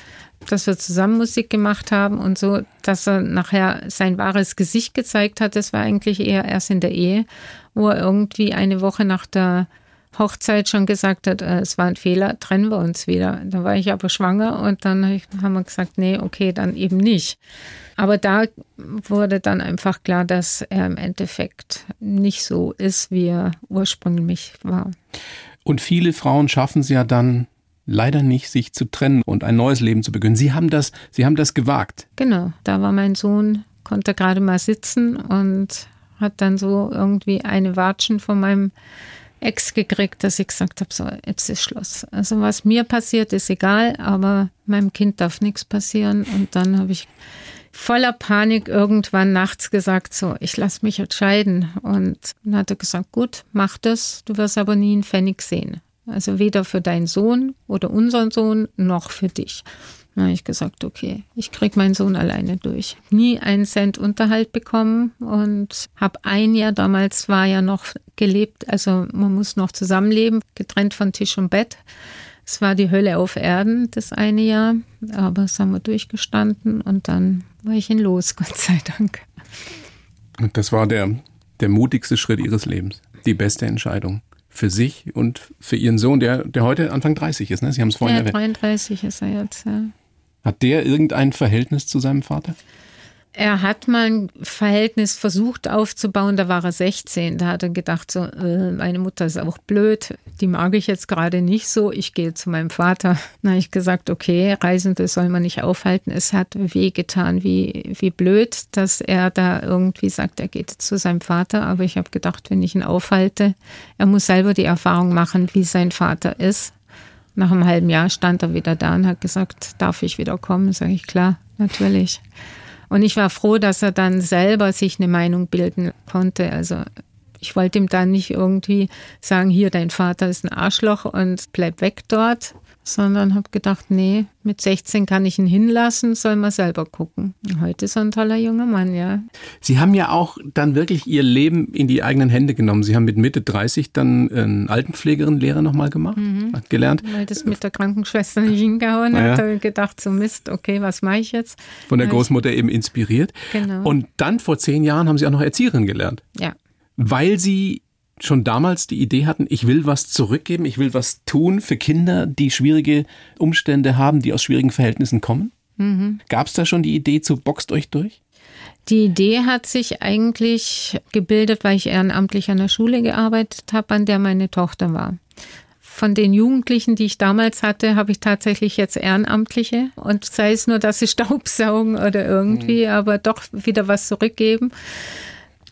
dass 0.49 0.65
wir 0.65 0.77
zusammen 0.77 1.17
Musik 1.17 1.49
gemacht 1.49 1.91
haben 1.91 2.19
und 2.19 2.37
so, 2.37 2.61
dass 2.83 3.07
er 3.07 3.19
nachher 3.19 3.81
sein 3.87 4.17
wahres 4.17 4.55
Gesicht 4.55 4.93
gezeigt 4.93 5.41
hat. 5.41 5.57
Das 5.57 5.73
war 5.73 5.81
eigentlich 5.81 6.21
eher 6.21 6.45
erst 6.45 6.69
in 6.69 6.79
der 6.79 6.91
Ehe, 6.91 7.25
wo 7.73 7.89
er 7.89 7.99
irgendwie 7.99 8.53
eine 8.53 8.79
Woche 8.79 9.03
nach 9.03 9.25
der 9.25 9.67
Hochzeit 10.17 10.69
schon 10.69 10.85
gesagt 10.85 11.27
hat, 11.27 11.41
äh, 11.41 11.59
es 11.59 11.77
war 11.77 11.87
ein 11.87 11.97
Fehler, 11.97 12.39
trennen 12.39 12.69
wir 12.69 12.77
uns 12.77 13.07
wieder. 13.07 13.41
Da 13.45 13.65
war 13.65 13.75
ich 13.75 13.91
aber 13.91 14.07
schwanger 14.07 14.61
und 14.61 14.85
dann 14.85 15.21
haben 15.41 15.53
wir 15.53 15.63
gesagt, 15.63 15.97
nee, 15.97 16.17
okay, 16.17 16.53
dann 16.53 16.77
eben 16.77 16.97
nicht. 16.97 17.37
Aber 18.01 18.17
da 18.17 18.45
wurde 18.77 19.39
dann 19.39 19.61
einfach 19.61 20.01
klar, 20.01 20.25
dass 20.25 20.63
er 20.63 20.87
im 20.87 20.97
Endeffekt 20.97 21.85
nicht 21.99 22.43
so 22.43 22.71
ist, 22.71 23.11
wie 23.11 23.27
er 23.27 23.51
ursprünglich 23.69 24.53
war. 24.63 24.89
Und 25.63 25.81
viele 25.81 26.11
Frauen 26.11 26.49
schaffen 26.49 26.79
es 26.79 26.89
ja 26.89 27.03
dann 27.03 27.45
leider 27.85 28.23
nicht, 28.23 28.49
sich 28.49 28.73
zu 28.73 28.85
trennen 28.85 29.21
und 29.23 29.43
ein 29.43 29.55
neues 29.55 29.81
Leben 29.81 30.01
zu 30.01 30.11
beginnen. 30.11 30.35
Sie 30.35 30.51
haben 30.51 30.71
das, 30.71 30.91
Sie 31.11 31.27
haben 31.27 31.35
das 31.35 31.53
gewagt. 31.53 32.07
Genau, 32.15 32.51
da 32.63 32.81
war 32.81 32.91
mein 32.91 33.13
Sohn, 33.13 33.65
konnte 33.83 34.15
gerade 34.15 34.39
mal 34.41 34.57
sitzen 34.57 35.15
und 35.15 35.85
hat 36.19 36.33
dann 36.37 36.57
so 36.57 36.89
irgendwie 36.91 37.45
eine 37.45 37.75
Watschen 37.75 38.19
von 38.19 38.39
meinem 38.39 38.71
Ex 39.41 39.75
gekriegt, 39.75 40.23
dass 40.23 40.39
ich 40.39 40.47
gesagt 40.47 40.81
habe, 40.81 40.91
so, 40.91 41.07
jetzt 41.27 41.47
ist 41.49 41.61
Schluss. 41.61 42.03
Also 42.05 42.41
was 42.41 42.65
mir 42.65 42.83
passiert, 42.83 43.31
ist 43.31 43.51
egal, 43.51 43.95
aber 43.97 44.49
meinem 44.65 44.91
Kind 44.91 45.21
darf 45.21 45.39
nichts 45.39 45.63
passieren. 45.63 46.23
Und 46.23 46.55
dann 46.55 46.79
habe 46.79 46.91
ich 46.91 47.07
voller 47.71 48.13
Panik 48.13 48.67
irgendwann 48.67 49.33
nachts 49.33 49.71
gesagt, 49.71 50.13
so, 50.13 50.35
ich 50.39 50.57
lasse 50.57 50.79
mich 50.83 50.99
entscheiden. 50.99 51.69
Und 51.81 52.31
dann 52.43 52.55
hat 52.55 52.69
er 52.69 52.75
gesagt, 52.75 53.11
gut, 53.11 53.43
mach 53.51 53.77
das, 53.77 54.23
du 54.25 54.37
wirst 54.37 54.57
aber 54.57 54.75
nie 54.75 54.93
einen 54.93 55.03
Pfennig 55.03 55.41
sehen. 55.41 55.81
Also 56.05 56.39
weder 56.39 56.65
für 56.65 56.81
deinen 56.81 57.07
Sohn 57.07 57.55
oder 57.67 57.89
unseren 57.89 58.31
Sohn 58.31 58.67
noch 58.75 59.11
für 59.11 59.27
dich. 59.27 59.63
Dann 60.15 60.25
habe 60.25 60.33
ich 60.33 60.43
gesagt, 60.43 60.83
okay, 60.83 61.23
ich 61.35 61.51
kriege 61.51 61.79
meinen 61.79 61.93
Sohn 61.93 62.17
alleine 62.17 62.57
durch. 62.57 62.97
Nie 63.11 63.39
einen 63.39 63.65
Cent 63.65 63.97
Unterhalt 63.97 64.51
bekommen 64.51 65.13
und 65.19 65.89
habe 65.95 66.19
ein 66.23 66.53
Jahr, 66.53 66.73
damals 66.73 67.29
war 67.29 67.45
ja 67.45 67.61
noch 67.61 67.85
gelebt, 68.17 68.67
also 68.67 69.07
man 69.13 69.33
muss 69.33 69.55
noch 69.55 69.71
zusammenleben, 69.71 70.41
getrennt 70.53 70.93
von 70.93 71.13
Tisch 71.13 71.37
und 71.37 71.49
Bett. 71.49 71.77
Es 72.51 72.59
war 72.59 72.75
die 72.75 72.91
Hölle 72.91 73.17
auf 73.17 73.37
Erden, 73.37 73.89
das 73.91 74.11
eine 74.11 74.41
Jahr, 74.41 74.75
aber 75.13 75.43
es 75.45 75.57
haben 75.57 75.71
wir 75.71 75.79
durchgestanden 75.79 76.81
und 76.81 77.07
dann 77.07 77.45
war 77.63 77.75
ich 77.75 77.89
ihn 77.89 77.97
los, 77.97 78.35
Gott 78.35 78.57
sei 78.57 78.77
Dank. 78.97 79.21
Und 80.37 80.57
das 80.57 80.73
war 80.73 80.85
der, 80.85 81.15
der 81.61 81.69
mutigste 81.69 82.17
Schritt 82.17 82.41
Ihres 82.41 82.65
Lebens, 82.65 83.01
die 83.25 83.35
beste 83.35 83.67
Entscheidung 83.67 84.21
für 84.49 84.69
sich 84.69 85.15
und 85.15 85.53
für 85.61 85.77
Ihren 85.77 85.97
Sohn, 85.97 86.19
der, 86.19 86.43
der 86.43 86.65
heute 86.65 86.91
Anfang 86.91 87.15
30 87.15 87.51
ist. 87.51 87.63
Ne? 87.63 87.71
Sie 87.71 87.79
haben 87.79 87.87
es 87.87 87.95
vorhin 87.95 88.17
Ja, 88.17 88.19
erwähnt. 88.23 88.57
33 88.61 89.05
ist 89.05 89.21
er 89.21 89.29
jetzt, 89.29 89.65
ja. 89.65 89.83
Hat 90.43 90.61
der 90.61 90.85
irgendein 90.85 91.31
Verhältnis 91.31 91.87
zu 91.87 92.01
seinem 92.01 92.21
Vater? 92.21 92.53
Er 93.33 93.61
hat 93.61 93.87
mal 93.87 94.07
ein 94.07 94.29
Verhältnis 94.41 95.17
versucht 95.17 95.69
aufzubauen, 95.69 96.35
da 96.35 96.49
war 96.49 96.65
er 96.65 96.73
16. 96.73 97.37
Da 97.37 97.47
hat 97.47 97.63
er 97.63 97.69
gedacht, 97.69 98.11
so, 98.11 98.25
äh, 98.25 98.71
meine 98.71 98.99
Mutter 98.99 99.25
ist 99.25 99.37
auch 99.37 99.57
blöd, 99.57 100.15
die 100.41 100.47
mag 100.47 100.75
ich 100.75 100.87
jetzt 100.87 101.07
gerade 101.07 101.41
nicht 101.41 101.69
so, 101.69 101.93
ich 101.93 102.13
gehe 102.13 102.33
zu 102.33 102.49
meinem 102.49 102.69
Vater. 102.69 103.17
Habe 103.45 103.55
ich 103.55 103.71
gesagt, 103.71 104.09
okay, 104.09 104.57
Reisende 104.59 105.07
soll 105.07 105.29
man 105.29 105.43
nicht 105.43 105.63
aufhalten. 105.63 106.11
Es 106.11 106.33
hat 106.33 106.49
wehgetan, 106.55 107.41
wie, 107.41 107.95
wie 107.97 108.09
blöd, 108.09 108.63
dass 108.71 108.99
er 108.99 109.29
da 109.29 109.61
irgendwie 109.61 110.09
sagt, 110.09 110.41
er 110.41 110.49
geht 110.49 110.69
zu 110.69 110.97
seinem 110.97 111.21
Vater. 111.21 111.65
Aber 111.65 111.85
ich 111.85 111.97
habe 111.97 112.09
gedacht, 112.09 112.49
wenn 112.49 112.61
ich 112.61 112.75
ihn 112.75 112.83
aufhalte, 112.83 113.55
er 113.97 114.07
muss 114.07 114.25
selber 114.25 114.53
die 114.53 114.65
Erfahrung 114.65 115.13
machen, 115.13 115.47
wie 115.53 115.63
sein 115.63 115.91
Vater 115.91 116.37
ist. 116.37 116.73
Nach 117.35 117.49
einem 117.49 117.65
halben 117.65 117.89
Jahr 117.89 118.09
stand 118.09 118.43
er 118.43 118.53
wieder 118.53 118.75
da 118.75 118.93
und 118.93 119.07
hat 119.07 119.21
gesagt, 119.21 119.75
darf 119.77 120.03
ich 120.03 120.17
wieder 120.17 120.37
kommen? 120.37 120.73
Sage 120.73 120.91
ich, 120.91 121.07
klar, 121.07 121.37
natürlich. 121.57 122.19
Und 122.91 123.03
ich 123.03 123.15
war 123.15 123.29
froh, 123.29 123.57
dass 123.57 123.81
er 123.81 123.93
dann 123.93 124.19
selber 124.19 124.73
sich 124.73 124.99
eine 124.99 125.07
Meinung 125.07 125.47
bilden 125.47 125.93
konnte. 126.11 126.51
Also 126.51 126.83
ich 127.39 127.55
wollte 127.55 127.79
ihm 127.79 127.87
dann 127.87 128.11
nicht 128.11 128.31
irgendwie 128.31 128.89
sagen, 129.21 129.49
hier, 129.49 129.69
dein 129.69 129.89
Vater 129.89 130.27
ist 130.27 130.43
ein 130.43 130.51
Arschloch 130.51 131.05
und 131.05 131.53
bleib 131.53 131.79
weg 131.79 132.01
dort, 132.09 132.53
sondern 132.83 133.35
habe 133.35 133.49
gedacht, 133.51 133.85
nee, 133.89 134.25
mit 134.43 134.59
16 134.59 135.05
kann 135.05 135.25
ich 135.25 135.37
ihn 135.37 135.45
hinlassen, 135.45 136.15
soll 136.15 136.35
man 136.35 136.49
selber 136.51 136.85
gucken. 136.85 137.35
Heute 137.61 137.85
ist 137.85 137.95
er 137.95 138.01
ein 138.03 138.11
toller 138.11 138.35
junger 138.37 138.65
Mann, 138.65 138.95
ja. 138.95 139.19
Sie 139.59 139.79
haben 139.79 139.93
ja 139.93 140.09
auch 140.09 140.37
dann 140.53 140.73
wirklich 140.73 141.05
Ihr 141.05 141.21
Leben 141.21 141.67
in 141.73 141.87
die 141.87 142.01
eigenen 142.01 142.29
Hände 142.29 142.55
genommen. 142.55 142.81
Sie 142.83 142.95
haben 142.95 143.05
mit 143.05 143.17
Mitte 143.17 143.41
30 143.41 143.93
dann 143.93 144.31
einen 144.31 144.69
Altenpflegerin-Lehre 144.69 145.61
nochmal 145.61 145.89
gemacht, 145.89 146.17
hat 146.53 146.69
gelernt. 146.69 147.03
Weil 147.13 147.25
das 147.27 147.45
mit 147.45 147.61
der 147.63 147.69
Krankenschwester 147.71 148.41
nicht 148.41 148.59
hingehauen 148.59 149.13
Ja. 149.15 149.21
hat, 149.21 149.39
habe 149.39 149.53
ich 149.53 149.61
gedacht, 149.61 150.01
so 150.01 150.09
Mist, 150.09 150.49
okay, 150.49 150.81
was 150.81 151.01
mache 151.01 151.19
ich 151.19 151.31
jetzt? 151.31 151.59
Von 151.87 151.99
der 151.99 152.07
Großmutter 152.07 152.51
eben 152.51 152.69
inspiriert. 152.69 153.31
Genau. 153.51 153.87
Und 153.87 154.07
dann 154.17 154.39
vor 154.39 154.57
zehn 154.57 154.83
Jahren 154.83 155.07
haben 155.07 155.17
Sie 155.17 155.27
auch 155.27 155.31
noch 155.31 155.41
Erzieherin 155.41 155.85
gelernt, 155.85 156.23
Ja, 156.39 156.53
weil 156.97 157.37
Sie 157.39 157.83
schon 158.23 158.43
damals 158.43 158.87
die 158.87 159.01
Idee 159.01 159.25
hatten, 159.25 159.47
ich 159.49 159.67
will 159.67 159.85
was 159.85 160.09
zurückgeben, 160.09 160.65
ich 160.65 160.77
will 160.77 160.93
was 160.93 161.21
tun 161.25 161.61
für 161.61 161.77
Kinder, 161.77 162.25
die 162.25 162.51
schwierige 162.51 163.05
Umstände 163.37 163.97
haben, 163.97 164.21
die 164.21 164.33
aus 164.33 164.43
schwierigen 164.43 164.71
Verhältnissen 164.71 165.21
kommen. 165.21 165.51
Gab 166.29 166.47
es 166.47 166.53
da 166.53 166.65
schon 166.65 166.83
die 166.83 166.95
Idee 166.95 167.21
zu 167.21 167.37
Boxt 167.37 167.71
euch 167.71 167.89
durch? 167.89 168.21
Die 168.89 169.05
Idee 169.05 169.41
hat 169.41 169.65
sich 169.65 170.01
eigentlich 170.01 170.99
gebildet, 171.11 171.63
weil 171.63 171.75
ich 171.75 171.87
ehrenamtlich 171.87 172.49
an 172.51 172.57
der 172.57 172.67
Schule 172.67 173.01
gearbeitet 173.01 173.73
habe, 173.73 173.93
an 173.95 174.05
der 174.05 174.19
meine 174.19 174.49
Tochter 174.49 174.93
war. 174.93 175.17
Von 175.79 176.15
den 176.15 176.33
Jugendlichen, 176.33 176.95
die 176.95 177.05
ich 177.05 177.17
damals 177.17 177.63
hatte, 177.63 177.95
habe 177.95 178.11
ich 178.11 178.19
tatsächlich 178.19 178.77
jetzt 178.77 178.97
Ehrenamtliche. 178.97 179.91
Und 179.95 180.25
sei 180.25 180.51
es 180.51 180.67
nur, 180.67 180.79
dass 180.79 180.99
sie 180.99 181.07
Staubsaugen 181.07 181.95
oder 181.95 182.25
irgendwie, 182.25 182.87
aber 182.87 183.17
doch 183.17 183.43
wieder 183.51 183.87
was 183.87 184.07
zurückgeben. 184.07 184.71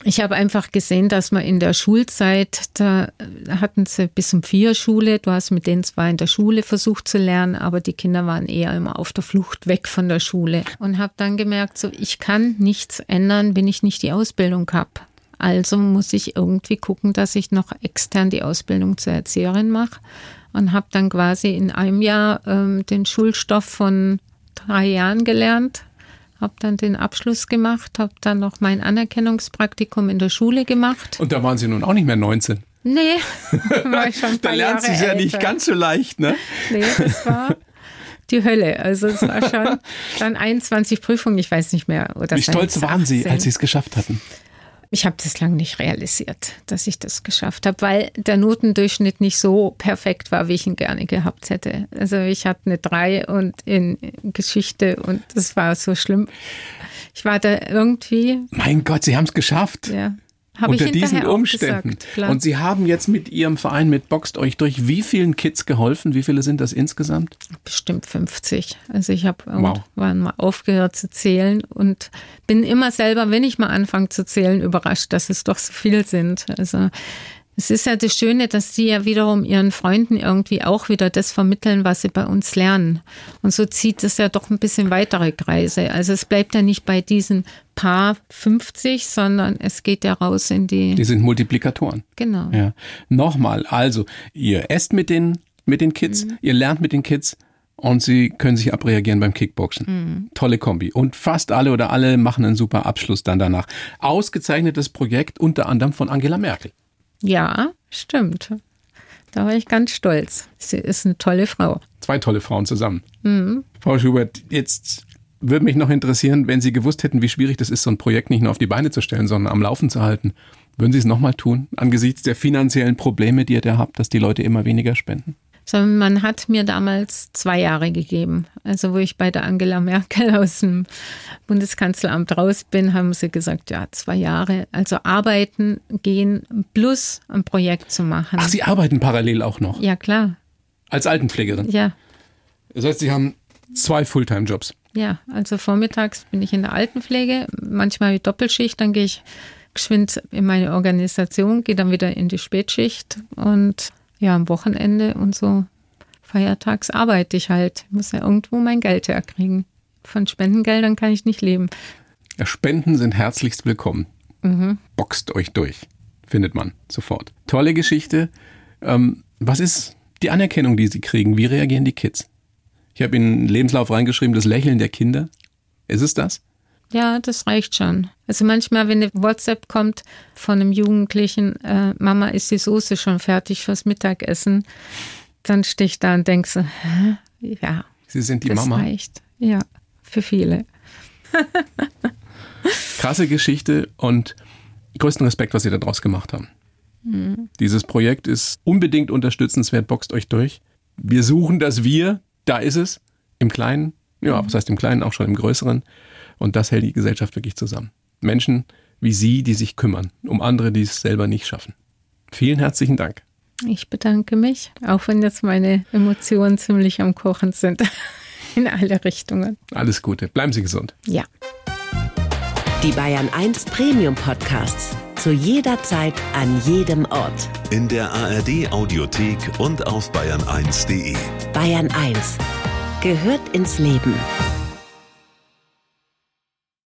Ich 0.05 0.21
habe 0.21 0.35
einfach 0.35 0.71
gesehen, 0.71 1.09
dass 1.09 1.31
man 1.31 1.43
in 1.43 1.59
der 1.59 1.73
Schulzeit, 1.73 2.69
da 2.75 3.09
hatten 3.49 3.85
sie 3.85 4.07
bis 4.07 4.33
um 4.33 4.43
vier 4.43 4.73
Schule, 4.73 5.19
du 5.19 5.31
hast 5.31 5.51
mit 5.51 5.67
denen 5.67 5.83
zwar 5.83 6.09
in 6.09 6.15
der 6.15 6.27
Schule 6.27 6.63
versucht 6.63 7.07
zu 7.09 7.17
lernen, 7.17 7.55
aber 7.55 7.81
die 7.81 7.93
Kinder 7.93 8.25
waren 8.25 8.45
eher 8.45 8.73
immer 8.73 8.97
auf 8.97 9.11
der 9.11 9.23
Flucht 9.23 9.67
weg 9.67 9.89
von 9.89 10.07
der 10.07 10.21
Schule. 10.21 10.63
Und 10.79 10.97
habe 10.99 11.13
dann 11.17 11.35
gemerkt, 11.35 11.77
so 11.77 11.91
ich 11.99 12.19
kann 12.19 12.55
nichts 12.59 13.01
ändern, 13.01 13.57
wenn 13.57 13.67
ich 13.67 13.83
nicht 13.83 14.01
die 14.01 14.13
Ausbildung 14.13 14.69
habe. 14.71 14.89
Also 15.37 15.77
muss 15.77 16.13
ich 16.13 16.35
irgendwie 16.37 16.77
gucken, 16.77 17.11
dass 17.11 17.35
ich 17.35 17.51
noch 17.51 17.71
extern 17.81 18.29
die 18.29 18.43
Ausbildung 18.43 18.97
zur 18.97 19.13
Erzieherin 19.13 19.69
mache. 19.69 19.99
Und 20.53 20.71
habe 20.71 20.87
dann 20.91 21.09
quasi 21.09 21.55
in 21.55 21.71
einem 21.71 22.01
Jahr 22.01 22.41
ähm, 22.47 22.85
den 22.85 23.05
Schulstoff 23.05 23.65
von 23.65 24.19
drei 24.55 24.85
Jahren 24.87 25.23
gelernt, 25.23 25.83
habe 26.39 26.53
dann 26.59 26.77
den 26.77 26.95
Abschluss 26.95 27.47
gemacht, 27.47 27.99
habe 27.99 28.13
dann 28.21 28.39
noch 28.39 28.59
mein 28.59 28.81
Anerkennungspraktikum 28.81 30.09
in 30.09 30.19
der 30.19 30.29
Schule 30.29 30.65
gemacht. 30.65 31.19
Und 31.19 31.31
da 31.31 31.43
waren 31.43 31.57
Sie 31.57 31.67
nun 31.67 31.83
auch 31.83 31.93
nicht 31.93 32.05
mehr 32.05 32.15
19. 32.15 32.63
Nee, 32.83 33.17
war 33.83 34.07
ich 34.07 34.17
schon 34.17 34.29
ein 34.29 34.41
Da 34.41 34.51
lernt 34.51 34.87
es 34.87 35.01
ja 35.01 35.13
nicht 35.13 35.39
ganz 35.39 35.65
so 35.65 35.73
leicht, 35.73 36.19
ne? 36.19 36.35
Nee, 36.71 36.85
das 36.97 37.25
war 37.25 37.57
die 38.31 38.43
Hölle. 38.43 38.79
Also 38.79 39.07
es 39.07 39.21
war 39.21 39.41
schon 39.49 39.79
dann 40.19 40.37
21 40.37 41.01
Prüfungen, 41.01 41.37
ich 41.37 41.51
weiß 41.51 41.73
nicht 41.73 41.87
mehr. 41.87 42.15
Oder 42.15 42.37
Wie 42.37 42.41
stolz 42.41 42.81
waren 42.81 43.05
Sie, 43.05 43.19
18. 43.19 43.31
als 43.31 43.43
Sie 43.43 43.49
es 43.49 43.59
geschafft 43.59 43.97
hatten? 43.97 44.21
Ich 44.91 45.05
habe 45.05 45.15
das 45.21 45.39
lange 45.39 45.55
nicht 45.55 45.77
realisiert, 45.77 46.53
dass 46.65 46.87
ich 46.87 46.97
das 46.97 47.21
geschafft 47.21 47.67
habe, 47.67 47.79
weil 47.81 48.11
der 48.15 48.37
Notendurchschnitt 48.37 49.21
nicht 49.21 49.37
so 49.37 49.75
perfekt 49.77 50.31
war, 50.31 50.47
wie 50.47 50.55
ich 50.55 50.65
ihn 50.65 50.75
gerne 50.75 51.05
gehabt 51.05 51.51
hätte. 51.51 51.87
Also 51.95 52.17
ich 52.17 52.47
hatte 52.47 52.61
eine 52.65 52.79
3 52.79 53.27
und 53.27 53.53
in 53.65 53.99
Geschichte 54.23 54.95
und 54.95 55.21
das 55.35 55.55
war 55.55 55.75
so 55.75 55.93
schlimm. 55.93 56.27
Ich 57.13 57.23
war 57.23 57.37
da 57.39 57.59
irgendwie, 57.69 58.39
Mein 58.49 58.83
Gott, 58.83 59.03
Sie 59.03 59.15
haben 59.15 59.25
es 59.25 59.33
geschafft. 59.33 59.89
ja, 59.89 60.15
ich 60.61 60.67
unter 60.67 60.91
diesen 60.91 61.25
Umständen. 61.25 61.97
Gesagt. 62.15 62.31
Und 62.31 62.41
Sie 62.41 62.57
haben 62.57 62.85
jetzt 62.85 63.07
mit 63.07 63.29
Ihrem 63.29 63.57
Verein 63.57 63.89
mit 63.89 64.09
Boxt 64.09 64.37
euch 64.37 64.57
durch 64.57 64.87
wie 64.87 65.01
vielen 65.01 65.35
Kids 65.35 65.65
geholfen? 65.65 66.13
Wie 66.13 66.23
viele 66.23 66.43
sind 66.43 66.61
das 66.61 66.73
insgesamt? 66.73 67.37
bestimmt 67.63 68.05
50. 68.05 68.77
Also 68.89 69.13
ich 69.13 69.25
habe 69.25 69.37
Wow. 69.45 69.79
irgendwann 69.95 70.19
mal 70.19 70.33
aufgehört 70.37 70.95
zu 70.95 71.09
zählen 71.09 71.61
und 71.69 72.11
bin 72.47 72.63
immer 72.63 72.91
selber, 72.91 73.29
wenn 73.31 73.43
ich 73.43 73.57
mal 73.59 73.67
anfange 73.67 74.09
zu 74.09 74.25
zählen, 74.25 74.61
überrascht, 74.61 75.13
dass 75.13 75.29
es 75.29 75.43
doch 75.43 75.57
so 75.57 75.71
viel 75.73 76.05
sind. 76.05 76.45
Also 76.57 76.89
es 77.59 77.69
ist 77.69 77.85
ja 77.85 77.97
das 77.97 78.15
Schöne, 78.15 78.47
dass 78.47 78.73
sie 78.73 78.87
ja 78.87 79.03
wiederum 79.03 79.43
ihren 79.43 79.71
Freunden 79.71 80.15
irgendwie 80.15 80.63
auch 80.63 80.87
wieder 80.87 81.09
das 81.09 81.31
vermitteln, 81.33 81.83
was 81.83 82.01
sie 82.01 82.07
bei 82.07 82.25
uns 82.25 82.55
lernen. 82.55 83.01
Und 83.41 83.53
so 83.53 83.65
zieht 83.65 84.01
es 84.05 84.17
ja 84.17 84.29
doch 84.29 84.49
ein 84.49 84.59
bisschen 84.59 84.89
weitere 84.89 85.33
Kreise. 85.33 85.91
Also 85.91 86.13
es 86.13 86.23
bleibt 86.23 86.55
ja 86.55 86.61
nicht 86.61 86.85
bei 86.85 87.01
diesen 87.01 87.43
paar 87.75 88.15
50, 88.29 89.07
sondern 89.07 89.57
es 89.59 89.83
geht 89.83 90.05
ja 90.05 90.13
raus 90.13 90.49
in 90.51 90.67
die, 90.67 90.95
Die 90.95 91.03
sind 91.03 91.21
Multiplikatoren. 91.21 92.03
genau. 92.15 92.49
Ja. 92.53 92.73
Nochmal, 93.09 93.65
also, 93.67 94.05
ihr 94.33 94.71
esst 94.71 94.93
mit 94.93 95.09
den, 95.09 95.37
mit 95.65 95.81
den 95.81 95.93
Kids, 95.93 96.25
Mhm. 96.25 96.37
ihr 96.41 96.53
lernt 96.53 96.79
mit 96.79 96.93
den 96.93 97.03
Kids 97.03 97.35
und 97.75 98.01
sie 98.01 98.29
können 98.29 98.55
sich 98.57 98.73
abreagieren 98.73 99.19
beim 99.19 99.33
Kickboxen. 99.33 99.85
Mhm. 99.87 100.29
Tolle 100.33 100.57
Kombi. 100.57 100.91
Und 100.93 101.15
fast 101.17 101.51
alle 101.51 101.71
oder 101.73 101.91
alle 101.91 102.17
machen 102.17 102.45
einen 102.45 102.55
super 102.55 102.85
Abschluss 102.85 103.23
dann 103.23 103.37
danach. 103.39 103.67
Ausgezeichnetes 103.99 104.87
Projekt 104.89 105.39
unter 105.39 105.67
anderem 105.67 105.91
von 105.93 106.07
Angela 106.09 106.37
Merkel. 106.37 106.71
Ja, 107.21 107.71
stimmt. 107.89 108.53
Da 109.31 109.45
war 109.45 109.55
ich 109.55 109.65
ganz 109.65 109.91
stolz. 109.91 110.47
Sie 110.57 110.77
ist 110.77 111.05
eine 111.05 111.17
tolle 111.17 111.47
Frau. 111.47 111.79
Zwei 112.01 112.17
tolle 112.17 112.41
Frauen 112.41 112.65
zusammen. 112.65 113.03
Mhm. 113.23 113.63
Frau 113.79 113.99
Schubert, 113.99 114.41
jetzt 114.49 115.05
würde 115.39 115.65
mich 115.65 115.75
noch 115.75 115.89
interessieren, 115.89 116.47
wenn 116.47 116.61
Sie 116.61 116.73
gewusst 116.73 117.03
hätten, 117.03 117.21
wie 117.21 117.29
schwierig 117.29 117.57
das 117.57 117.69
ist, 117.69 117.83
so 117.83 117.91
ein 117.91 117.97
Projekt 117.97 118.29
nicht 118.29 118.41
nur 118.41 118.51
auf 118.51 118.57
die 118.57 118.67
Beine 118.67 118.91
zu 118.91 119.01
stellen, 119.01 119.27
sondern 119.27 119.53
am 119.53 119.61
Laufen 119.61 119.89
zu 119.89 120.01
halten. 120.01 120.33
Würden 120.77 120.91
Sie 120.91 120.99
es 120.99 121.05
nochmal 121.05 121.33
tun, 121.33 121.67
angesichts 121.75 122.23
der 122.23 122.35
finanziellen 122.35 122.95
Probleme, 122.95 123.45
die 123.45 123.53
ihr 123.53 123.61
da 123.61 123.77
habt, 123.77 123.99
dass 123.99 124.09
die 124.09 124.19
Leute 124.19 124.43
immer 124.43 124.65
weniger 124.65 124.95
spenden? 124.95 125.35
Sondern 125.69 125.97
man 125.99 126.21
hat 126.23 126.49
mir 126.49 126.63
damals 126.63 127.31
zwei 127.33 127.59
Jahre 127.59 127.91
gegeben. 127.91 128.47
Also 128.63 128.91
wo 128.93 128.97
ich 128.97 129.17
bei 129.17 129.29
der 129.29 129.43
Angela 129.43 129.79
Merkel 129.79 130.35
aus 130.35 130.61
dem 130.61 130.87
Bundeskanzleramt 131.45 132.35
raus 132.35 132.63
bin, 132.63 132.95
haben 132.95 133.13
sie 133.13 133.29
gesagt, 133.29 133.69
ja, 133.69 133.85
zwei 133.91 134.15
Jahre. 134.15 134.67
Also 134.71 134.97
arbeiten, 135.03 135.79
gehen, 136.01 136.65
plus 136.73 137.21
ein 137.27 137.43
Projekt 137.43 137.91
zu 137.91 138.01
machen. 138.01 138.39
Ach, 138.41 138.49
Sie 138.49 138.63
arbeiten 138.63 138.99
parallel 138.99 139.43
auch 139.43 139.59
noch? 139.59 139.79
Ja, 139.79 139.95
klar. 139.95 140.37
Als 140.89 141.05
Altenpflegerin? 141.05 141.69
Ja. 141.69 141.91
Das 142.73 142.85
heißt, 142.85 142.99
Sie 142.99 143.11
haben 143.11 143.35
zwei 143.75 144.05
Fulltime-Jobs? 144.05 144.73
Ja, 144.95 145.19
also 145.31 145.59
vormittags 145.59 146.25
bin 146.31 146.41
ich 146.41 146.51
in 146.51 146.63
der 146.63 146.73
Altenpflege, 146.73 147.45
manchmal 147.61 148.15
wie 148.15 148.19
Doppelschicht, 148.19 148.81
dann 148.81 148.91
gehe 148.91 149.03
ich 149.03 149.21
geschwind 149.75 150.19
in 150.31 150.47
meine 150.47 150.73
Organisation, 150.73 151.63
gehe 151.63 151.75
dann 151.75 151.91
wieder 151.91 152.17
in 152.17 152.27
die 152.27 152.39
Spätschicht 152.39 153.19
und 153.35 153.91
ja, 154.19 154.35
am 154.35 154.49
Wochenende 154.49 155.15
und 155.15 155.33
so 155.33 155.65
feiertags 156.21 156.89
arbeite 156.89 157.37
ich 157.37 157.49
halt. 157.49 157.85
Ich 157.87 157.91
muss 157.91 158.11
ja 158.11 158.21
irgendwo 158.21 158.57
mein 158.57 158.81
Geld 158.81 159.07
herkriegen. 159.07 159.65
Von 160.03 160.27
Spendengeldern 160.27 160.95
kann 160.95 161.11
ich 161.11 161.25
nicht 161.25 161.41
leben. 161.41 161.69
Ja, 162.37 162.45
Spenden 162.45 162.97
sind 162.97 163.15
herzlichst 163.15 163.65
willkommen. 163.65 164.05
Mhm. 164.41 164.77
Boxt 164.95 165.35
euch 165.35 165.51
durch, 165.51 165.81
findet 166.27 166.55
man 166.55 166.73
sofort. 166.89 167.33
Tolle 167.47 167.73
Geschichte. 167.73 168.29
Ähm, 168.81 169.23
was 169.39 169.59
ist 169.59 169.95
die 170.21 170.29
Anerkennung, 170.29 170.77
die 170.77 170.87
Sie 170.87 171.01
kriegen? 171.01 171.37
Wie 171.37 171.45
reagieren 171.45 171.85
die 171.85 171.93
Kids? 171.93 172.29
Ich 172.93 173.01
habe 173.01 173.15
in 173.15 173.23
den 173.23 173.47
Lebenslauf 173.47 173.91
reingeschrieben, 173.91 174.35
das 174.35 174.45
Lächeln 174.45 174.77
der 174.77 174.89
Kinder. 174.89 175.29
Ist 175.87 176.01
es 176.01 176.13
das? 176.13 176.41
Ja, 176.91 177.19
das 177.19 177.45
reicht 177.45 177.75
schon. 177.75 178.09
Also 178.27 178.45
manchmal, 178.45 178.87
wenn 178.87 179.03
eine 179.03 179.11
WhatsApp 179.13 179.67
kommt 179.67 180.03
von 180.33 180.59
einem 180.59 180.71
Jugendlichen, 180.71 181.55
äh, 181.63 181.93
Mama, 181.99 182.29
ist 182.29 182.49
die 182.51 182.57
Soße 182.57 182.97
schon 182.97 183.19
fertig 183.19 183.63
fürs 183.63 183.85
Mittagessen, 183.85 184.65
dann 185.43 185.63
stehe 185.63 185.85
ich 185.85 185.99
da 185.99 186.15
und 186.15 186.27
denke 186.27 186.49
so, 186.49 186.61
hä? 186.61 187.17
ja. 187.61 187.85
Sie 188.07 188.21
sind 188.21 188.43
die 188.43 188.49
das 188.49 188.57
Mama. 188.57 188.77
reicht. 188.77 189.21
Ja, 189.37 189.59
für 190.01 190.21
viele. 190.21 190.65
Krasse 192.97 193.27
Geschichte 193.27 193.89
und 193.97 194.35
größten 194.97 195.25
Respekt, 195.25 195.53
was 195.53 195.63
Sie 195.63 195.69
daraus 195.69 196.01
gemacht 196.01 196.33
haben. 196.33 196.49
Mhm. 197.03 197.49
Dieses 197.59 197.83
Projekt 197.83 198.27
ist 198.27 198.59
unbedingt 198.63 199.11
unterstützenswert, 199.11 199.87
boxt 199.87 200.11
euch 200.11 200.27
durch. 200.27 200.61
Wir 200.97 201.23
suchen 201.23 201.59
das 201.59 201.83
Wir, 201.83 202.21
da 202.45 202.57
ist 202.57 202.75
es, 202.75 202.99
im 203.37 203.49
Kleinen, 203.49 203.93
ja, 204.21 204.43
was 204.43 204.53
heißt 204.53 204.69
im 204.69 204.77
Kleinen, 204.77 205.03
auch 205.03 205.13
schon 205.13 205.27
im 205.27 205.35
Größeren. 205.35 205.83
Und 206.39 206.55
das 206.55 206.71
hält 206.71 206.83
die 206.83 206.93
Gesellschaft 206.93 207.35
wirklich 207.35 207.55
zusammen. 207.55 207.91
Menschen 208.21 208.65
wie 209.01 209.13
Sie, 209.13 209.43
die 209.43 209.53
sich 209.53 209.75
kümmern, 209.75 210.11
um 210.25 210.41
andere, 210.41 210.71
die 210.71 210.81
es 210.81 211.01
selber 211.01 211.27
nicht 211.27 211.47
schaffen. 211.47 211.73
Vielen 212.31 212.59
herzlichen 212.59 212.97
Dank. 212.97 213.21
Ich 213.67 213.89
bedanke 213.89 214.35
mich, 214.35 214.71
auch 214.85 215.07
wenn 215.07 215.21
jetzt 215.21 215.43
meine 215.43 215.85
Emotionen 215.91 216.57
ziemlich 216.57 217.01
am 217.01 217.15
Kochen 217.15 217.51
sind. 217.51 217.81
In 218.55 218.67
alle 218.67 219.03
Richtungen. 219.03 219.57
Alles 219.73 220.01
Gute. 220.01 220.27
Bleiben 220.27 220.53
Sie 220.53 220.61
gesund. 220.61 220.95
Ja. 221.05 221.23
Die 222.81 222.91
Bayern 222.91 223.29
1 223.29 223.65
Premium 223.65 224.15
Podcasts. 224.15 224.95
Zu 225.15 225.33
jeder 225.33 225.81
Zeit, 225.83 226.13
an 226.33 226.61
jedem 226.65 227.05
Ort. 227.05 227.49
In 227.71 227.89
der 227.89 228.09
ARD 228.09 228.71
Audiothek 228.71 229.37
und 229.59 229.85
auf 229.85 230.11
bayern1.de. 230.13 231.13
Bayern 231.53 231.91
1 231.91 232.37
gehört 233.01 233.49
ins 233.53 233.79
Leben. 233.79 234.13